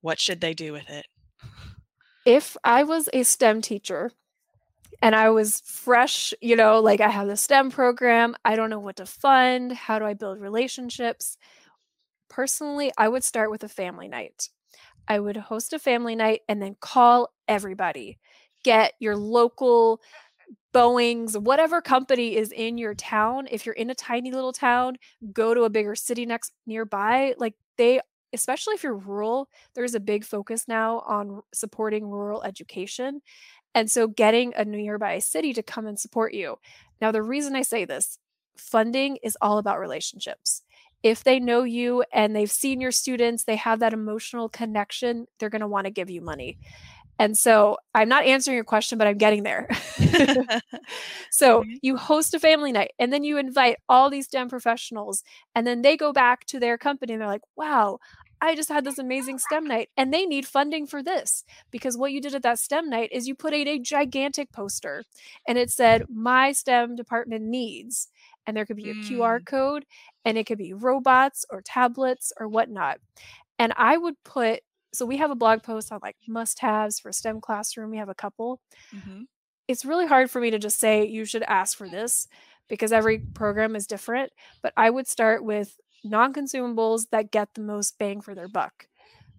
What 0.00 0.18
should 0.18 0.40
they 0.40 0.54
do 0.54 0.72
with 0.72 0.88
it? 0.88 1.04
If 2.24 2.56
I 2.64 2.84
was 2.84 3.10
a 3.12 3.22
STEM 3.22 3.60
teacher 3.60 4.10
and 5.02 5.14
I 5.14 5.30
was 5.30 5.60
fresh, 5.64 6.34
you 6.40 6.56
know, 6.56 6.80
like 6.80 7.00
I 7.00 7.08
have 7.08 7.28
the 7.28 7.36
STEM 7.36 7.70
program, 7.70 8.34
I 8.44 8.56
don't 8.56 8.70
know 8.70 8.78
what 8.80 8.96
to 8.96 9.06
fund, 9.06 9.72
how 9.72 9.98
do 9.98 10.04
I 10.04 10.14
build 10.14 10.40
relationships? 10.40 11.36
Personally, 12.28 12.92
I 12.98 13.08
would 13.08 13.24
start 13.24 13.50
with 13.50 13.64
a 13.64 13.68
family 13.68 14.08
night. 14.08 14.48
I 15.06 15.20
would 15.20 15.36
host 15.36 15.72
a 15.72 15.78
family 15.78 16.16
night 16.16 16.40
and 16.48 16.60
then 16.60 16.76
call 16.80 17.30
everybody. 17.46 18.18
Get 18.62 18.94
your 18.98 19.16
local 19.16 20.00
Boeing's, 20.74 21.38
whatever 21.38 21.80
company 21.80 22.36
is 22.36 22.50
in 22.50 22.78
your 22.78 22.94
town. 22.94 23.46
If 23.50 23.64
you're 23.64 23.74
in 23.74 23.90
a 23.90 23.94
tiny 23.94 24.32
little 24.32 24.52
town, 24.52 24.96
go 25.32 25.54
to 25.54 25.62
a 25.62 25.70
bigger 25.70 25.94
city 25.94 26.26
next 26.26 26.52
nearby. 26.66 27.34
Like 27.38 27.54
they, 27.78 28.00
especially 28.32 28.74
if 28.74 28.82
you're 28.82 28.96
rural, 28.96 29.48
there's 29.74 29.94
a 29.94 30.00
big 30.00 30.24
focus 30.24 30.66
now 30.66 31.00
on 31.06 31.42
supporting 31.54 32.08
rural 32.08 32.42
education. 32.42 33.20
And 33.74 33.90
so 33.90 34.06
getting 34.06 34.54
a 34.54 34.64
nearby 34.64 35.18
city 35.18 35.52
to 35.54 35.62
come 35.62 35.86
and 35.86 35.98
support 35.98 36.34
you. 36.34 36.58
Now, 37.00 37.12
the 37.12 37.22
reason 37.22 37.56
I 37.56 37.62
say 37.62 37.84
this 37.84 38.18
funding 38.56 39.18
is 39.22 39.36
all 39.40 39.58
about 39.58 39.80
relationships. 39.80 40.62
If 41.02 41.24
they 41.24 41.38
know 41.38 41.64
you 41.64 42.04
and 42.12 42.34
they've 42.34 42.50
seen 42.50 42.80
your 42.80 42.92
students, 42.92 43.44
they 43.44 43.56
have 43.56 43.80
that 43.80 43.92
emotional 43.92 44.48
connection, 44.48 45.26
they're 45.38 45.50
going 45.50 45.60
to 45.60 45.68
want 45.68 45.86
to 45.86 45.90
give 45.90 46.08
you 46.08 46.22
money. 46.22 46.58
And 47.18 47.36
so 47.38 47.76
I'm 47.94 48.08
not 48.08 48.24
answering 48.24 48.56
your 48.56 48.64
question, 48.64 48.98
but 48.98 49.06
I'm 49.06 49.18
getting 49.18 49.42
there. 49.42 49.68
so 51.30 51.64
you 51.82 51.96
host 51.96 52.34
a 52.34 52.40
family 52.40 52.72
night 52.72 52.92
and 52.98 53.12
then 53.12 53.22
you 53.22 53.38
invite 53.38 53.76
all 53.88 54.10
these 54.10 54.26
STEM 54.26 54.48
professionals, 54.48 55.22
and 55.54 55.66
then 55.66 55.82
they 55.82 55.96
go 55.96 56.12
back 56.12 56.44
to 56.46 56.58
their 56.58 56.78
company 56.78 57.12
and 57.12 57.22
they're 57.22 57.28
like, 57.28 57.42
wow, 57.56 57.98
I 58.44 58.54
just 58.54 58.68
had 58.68 58.84
this 58.84 58.98
amazing 58.98 59.38
STEM 59.38 59.66
night 59.66 59.88
and 59.96 60.12
they 60.12 60.26
need 60.26 60.46
funding 60.46 60.86
for 60.86 61.02
this. 61.02 61.44
Because 61.70 61.96
what 61.96 62.12
you 62.12 62.20
did 62.20 62.34
at 62.34 62.42
that 62.42 62.58
STEM 62.58 62.88
night 62.90 63.10
is 63.12 63.26
you 63.26 63.34
put 63.34 63.52
out 63.54 63.66
a 63.66 63.78
gigantic 63.78 64.52
poster 64.52 65.04
and 65.48 65.58
it 65.58 65.70
said, 65.70 66.04
my 66.08 66.52
STEM 66.52 66.96
department 66.96 67.44
needs. 67.44 68.08
And 68.46 68.56
there 68.56 68.66
could 68.66 68.76
be 68.76 68.90
a 68.90 68.94
QR 68.94 69.40
Mm. 69.40 69.46
code 69.46 69.86
and 70.24 70.36
it 70.36 70.44
could 70.46 70.58
be 70.58 70.72
robots 70.74 71.46
or 71.50 71.62
tablets 71.62 72.32
or 72.38 72.46
whatnot. 72.48 72.98
And 73.58 73.72
I 73.76 73.96
would 73.96 74.22
put 74.24 74.60
so 74.92 75.04
we 75.06 75.16
have 75.16 75.30
a 75.32 75.34
blog 75.34 75.62
post 75.64 75.90
on 75.90 75.98
like 76.02 76.16
must 76.28 76.60
haves 76.60 77.00
for 77.00 77.10
STEM 77.12 77.40
classroom. 77.40 77.90
We 77.90 77.96
have 77.98 78.08
a 78.08 78.14
couple. 78.14 78.60
Mhm. 78.94 79.26
It's 79.66 79.84
really 79.84 80.06
hard 80.06 80.30
for 80.30 80.40
me 80.40 80.50
to 80.50 80.58
just 80.58 80.78
say 80.78 81.04
you 81.04 81.24
should 81.24 81.42
ask 81.44 81.76
for 81.76 81.88
this 81.88 82.28
because 82.68 82.92
every 82.92 83.18
program 83.18 83.74
is 83.74 83.86
different. 83.86 84.32
But 84.62 84.72
I 84.76 84.90
would 84.90 85.08
start 85.08 85.42
with 85.42 85.78
non 86.04 86.32
consumables 86.34 87.08
that 87.10 87.32
get 87.32 87.54
the 87.54 87.62
most 87.62 87.98
bang 87.98 88.20
for 88.20 88.34
their 88.34 88.48
buck. 88.48 88.88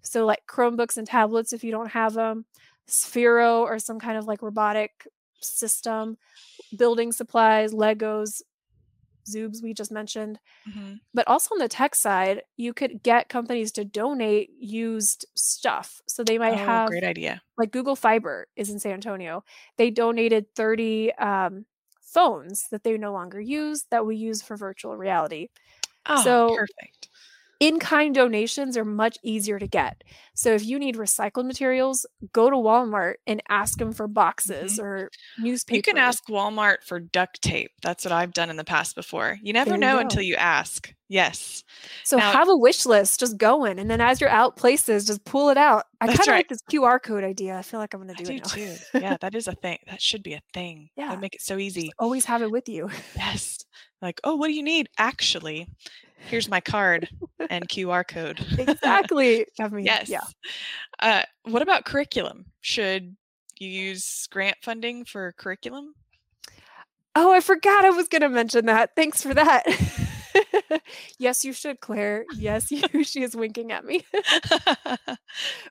So, 0.04 0.26
like 0.26 0.44
Chromebooks 0.48 0.98
and 0.98 1.08
tablets, 1.08 1.54
if 1.54 1.64
you 1.64 1.72
don't 1.72 1.90
have 1.92 2.14
them, 2.16 2.46
Sphero 2.90 3.62
or 3.62 3.80
some 3.80 4.00
kind 4.00 4.18
of 4.18 4.26
like 4.28 4.42
robotic 4.44 5.08
system, 5.42 6.18
building 6.76 7.12
supplies, 7.14 7.74
Legos, 7.74 8.42
Zoobs, 9.30 9.64
we 9.64 9.74
just 9.74 9.92
mentioned 9.92 10.40
Mhm. 10.66 11.00
but 11.14 11.28
also 11.28 11.56
on 11.56 11.60
the 11.60 11.68
tech 11.70 11.96
side, 11.96 12.44
you 12.58 12.74
could 12.74 13.04
get 13.04 13.30
companies 13.30 13.72
to 13.74 13.86
donate 13.86 14.52
used 14.60 15.26
stuff. 15.36 16.02
So 16.08 16.24
they 16.24 16.38
might 16.38 16.56
Oh, 16.56 16.58
have 16.58 16.88
great 16.88 17.04
idea. 17.04 17.44
like 17.58 17.72
Google 17.72 17.96
Fiber 17.96 18.48
is 18.56 18.70
in 18.70 18.80
San 18.80 18.94
Antonio. 18.94 19.44
They 19.78 19.92
donated 19.92 20.48
30 20.56 21.14
um, 21.16 21.66
phones 22.02 22.70
that 22.70 22.84
they 22.84 22.98
no 22.98 23.14
longer 23.14 23.40
use 23.42 23.86
that 23.92 24.06
we 24.06 24.18
use 24.18 24.42
for 24.42 24.58
virtual 24.58 24.98
reality. 24.98 25.50
Oh, 26.08 26.24
So- 26.24 26.56
perfect. 26.56 27.10
In 27.60 27.80
kind 27.80 28.14
donations 28.14 28.76
are 28.76 28.86
much 28.86 29.18
easier 29.24 29.60
to 29.60 29.68
get. 29.68 30.04
So 30.34 30.54
if 30.54 30.66
you 30.66 30.78
need 30.78 30.96
recycled 30.96 31.46
materials, 31.46 32.06
go 32.34 32.50
to 32.50 32.56
Walmart 32.56 33.16
and 33.26 33.42
ask 33.48 33.78
them 33.78 33.94
for 33.94 34.08
boxes 34.08 34.74
mm-hmm. 34.74 34.86
or 34.86 35.10
newspaper. 35.40 35.78
You 35.78 35.82
can 35.82 35.98
ask 35.98 36.26
Walmart 36.28 36.84
for 36.84 37.00
duct 37.00 37.42
tape. 37.42 37.72
That's 37.82 38.04
what 38.04 38.12
I've 38.12 38.34
done 38.34 38.50
in 38.50 38.58
the 38.58 38.66
past 38.66 38.96
before. 38.96 39.38
You 39.42 39.54
never 39.54 39.78
know 39.78 39.94
go. 39.94 40.00
until 40.00 40.22
you 40.22 40.36
ask. 40.36 40.94
Yes. 41.08 41.64
So 42.04 42.18
Now- 42.18 42.32
have 42.32 42.50
a 42.50 42.58
wish 42.58 42.86
list 42.86 43.20
just 43.20 43.38
going, 43.38 43.80
and 43.80 43.90
then 43.90 44.02
as 44.02 44.20
you're 44.20 44.30
out 44.30 44.58
places, 44.58 45.06
just 45.06 45.24
pull 45.24 45.50
it 45.50 45.58
out. 45.58 45.86
I 46.02 46.08
kind 46.08 46.20
of 46.20 46.28
right. 46.28 46.36
like 46.38 46.50
this 46.50 46.62
QR 46.70 47.02
code 47.02 47.24
idea. 47.24 47.58
I 47.58 47.62
feel 47.62 47.80
like 47.80 47.94
I'm 47.94 48.02
going 48.02 48.16
to 48.16 48.24
do, 48.24 48.32
do 48.32 48.36
it 48.38 48.44
too. 48.44 48.76
Yeah, 49.00 49.18
that 49.22 49.36
is 49.36 49.48
a 49.48 49.54
thing. 49.54 49.78
That 49.88 50.02
should 50.02 50.24
be 50.24 50.34
a 50.34 50.42
thing. 50.54 50.90
Yeah. 50.98 51.08
That'd 51.08 51.22
make 51.22 51.36
it 51.36 51.42
so 51.42 51.58
easy. 51.58 51.92
Always 52.00 52.26
have 52.26 52.42
it 52.42 52.52
with 52.52 52.68
you. 52.68 52.90
Yes. 53.16 53.64
Like, 54.02 54.20
oh, 54.24 54.36
what 54.36 54.48
do 54.48 54.54
you 54.54 54.64
need? 54.64 54.90
Actually, 54.98 55.68
here's 56.26 56.50
my 56.50 56.60
card 56.60 57.08
and 57.50 57.68
QR 57.68 58.08
code. 58.08 58.40
exactly. 58.58 59.46
I 59.60 59.68
mean, 59.70 59.86
yes. 59.86 60.10
Yeah. 60.10 60.22
Uh, 61.00 61.24
what 61.44 61.62
about 61.62 61.86
curriculum? 61.86 62.46
Should 62.62 63.16
you 63.60 63.70
use 63.70 64.28
grant 64.32 64.58
funding 64.62 65.06
for 65.06 65.34
curriculum? 65.38 65.94
Oh, 67.16 67.32
I 67.32 67.40
forgot 67.40 67.86
I 67.86 67.92
was 67.92 68.08
going 68.10 68.24
to 68.24 68.30
mention 68.30 68.66
that. 68.66 68.92
Thanks 68.96 69.22
for 69.22 69.34
that. 69.34 69.64
yes, 71.18 71.46
you 71.46 71.54
should, 71.54 71.80
Claire. 71.80 72.26
Yes, 72.36 72.72
you. 72.72 72.82
she 73.04 73.24
is 73.24 73.36
winking 73.36 73.72
at 73.72 73.86
me. 73.86 74.06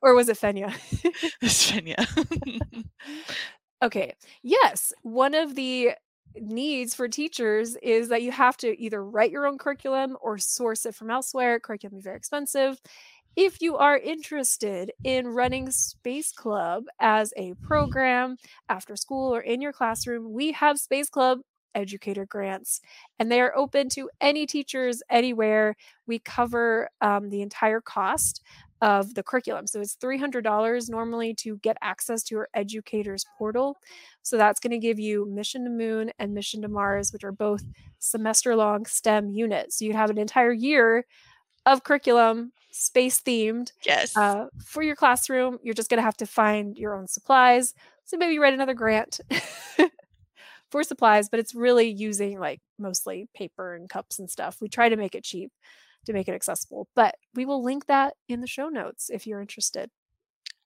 or 0.01 0.15
was 0.15 0.29
it 0.29 0.39
Fenya? 0.39 0.71
fenya 1.43 2.85
Okay. 3.83 4.15
Yes. 4.43 4.95
One 5.03 5.35
of 5.35 5.55
the 5.55 5.91
needs 6.41 6.95
for 6.95 7.09
teachers 7.09 7.77
is 7.83 8.09
that 8.09 8.23
you 8.23 8.33
have 8.33 8.57
to 8.59 8.81
either 8.81 9.05
write 9.05 9.31
your 9.31 9.47
own 9.47 9.59
curriculum 9.59 10.17
or 10.21 10.39
source 10.39 10.87
it 10.87 10.95
from 10.95 11.11
elsewhere. 11.11 11.61
Curriculum 11.61 11.99
is 11.99 12.05
very 12.05 12.17
expensive. 12.17 12.81
If 13.37 13.61
you 13.61 13.77
are 13.77 13.99
interested 13.99 14.93
in 15.03 15.27
running 15.27 15.71
Space 15.71 16.31
Club 16.31 16.85
as 17.01 17.33
a 17.37 17.55
program 17.55 18.37
after 18.69 18.95
school 18.95 19.35
or 19.35 19.41
in 19.41 19.61
your 19.61 19.73
classroom, 19.73 20.33
we 20.33 20.53
have 20.53 20.79
Space 20.79 21.11
Club 21.11 21.41
educator 21.75 22.25
grants 22.27 22.81
and 23.19 23.31
they 23.31 23.41
are 23.41 23.57
open 23.57 23.89
to 23.91 24.09
any 24.21 24.47
teachers 24.47 25.03
anywhere. 25.11 25.75
We 26.07 26.21
cover 26.21 26.89
um, 27.01 27.31
the 27.31 27.43
entire 27.43 27.81
cost 27.81 28.43
of 28.81 29.15
the 29.15 29.23
curriculum. 29.23 29.67
So 29.67 29.81
it's 29.81 29.97
$300 29.97 30.91
normally 30.91 31.35
to 31.35 31.57
get 31.59 31.77
access 31.83 32.23
to 32.25 32.39
our 32.39 32.49
educators 32.55 33.25
portal. 33.39 33.79
So 34.23 34.37
that's 34.37 34.61
going 34.61 34.73
to 34.73 34.79
give 34.79 34.99
you 34.99 35.27
Mission 35.31 35.65
to 35.65 35.71
Moon 35.71 36.11
and 36.19 36.35
Mission 36.35 36.63
to 36.63 36.69
Mars, 36.69 37.13
which 37.13 37.25
are 37.25 37.33
both 37.33 37.63
semester 37.99 38.55
long 38.57 38.87
STEM 38.87 39.31
units. 39.31 39.79
So 39.79 39.85
you 39.85 39.93
have 39.95 40.11
an 40.11 40.19
entire 40.19 40.53
year 40.53 41.07
of 41.67 41.85
curriculum, 41.85 42.53
space 42.71 43.21
themed 43.21 43.73
yes. 43.85 44.17
uh, 44.17 44.47
for 44.65 44.83
your 44.83 44.97
classroom. 44.97 45.59
You're 45.63 45.75
just 45.75 45.89
going 45.89 45.99
to 45.99 46.05
have 46.05 46.17
to 46.19 46.27
find 46.27 46.77
your 46.77 46.95
own 46.95 47.07
supplies. 47.07 47.75
So 48.05 48.17
maybe 48.17 48.39
write 48.39 48.55
another 48.55 48.75
grant 48.75 49.21
for 50.71 50.83
supplies, 50.83 51.29
but 51.29 51.41
it's 51.41 51.55
really 51.55 51.89
using 51.89 52.39
like 52.39 52.61
mostly 52.79 53.29
paper 53.35 53.75
and 53.75 53.89
cups 53.89 54.19
and 54.19 54.31
stuff. 54.31 54.59
We 54.61 54.69
try 54.69 54.89
to 54.89 54.97
make 54.97 55.15
it 55.15 55.25
cheap 55.25 55.53
to 56.05 56.13
make 56.13 56.29
it 56.29 56.35
accessible, 56.35 56.89
but 56.95 57.17
we 57.35 57.45
will 57.45 57.63
link 57.63 57.87
that 57.87 58.15
in 58.29 58.41
the 58.41 58.47
show 58.47 58.69
notes 58.69 59.11
if 59.13 59.27
you're 59.27 59.41
interested. 59.41 59.91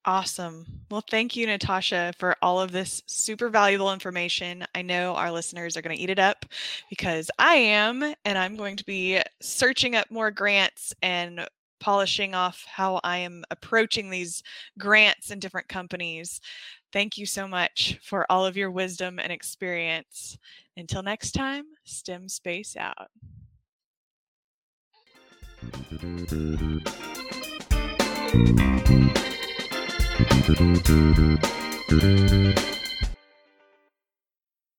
Awesome. 0.04 0.64
Well, 0.90 1.04
thank 1.10 1.36
you, 1.36 1.46
Natasha, 1.46 2.14
for 2.18 2.36
all 2.40 2.60
of 2.60 2.72
this 2.72 3.02
super 3.06 3.50
valuable 3.50 3.92
information. 3.92 4.64
I 4.74 4.80
know 4.80 5.14
our 5.14 5.30
listeners 5.30 5.76
are 5.76 5.82
going 5.82 5.94
to 5.94 6.02
eat 6.02 6.08
it 6.08 6.18
up 6.18 6.46
because 6.88 7.30
I 7.38 7.56
am, 7.56 8.14
and 8.24 8.38
I'm 8.38 8.56
going 8.56 8.76
to 8.76 8.84
be 8.86 9.20
searching 9.42 9.96
up 9.96 10.10
more 10.10 10.30
grants 10.30 10.94
and 11.02 11.46
polishing 11.80 12.34
off 12.34 12.64
how 12.66 13.00
I 13.04 13.18
am 13.18 13.44
approaching 13.50 14.08
these 14.08 14.42
grants 14.78 15.30
in 15.30 15.40
different 15.40 15.68
companies. 15.68 16.40
Thank 16.92 17.18
you 17.18 17.26
so 17.26 17.46
much 17.46 17.98
for 18.02 18.24
all 18.30 18.46
of 18.46 18.56
your 18.56 18.70
wisdom 18.70 19.18
and 19.18 19.30
experience. 19.30 20.38
Until 20.76 21.02
next 21.02 21.32
time, 21.32 21.66
STEM 21.84 22.28
Space 22.28 22.76
out. 22.76 23.10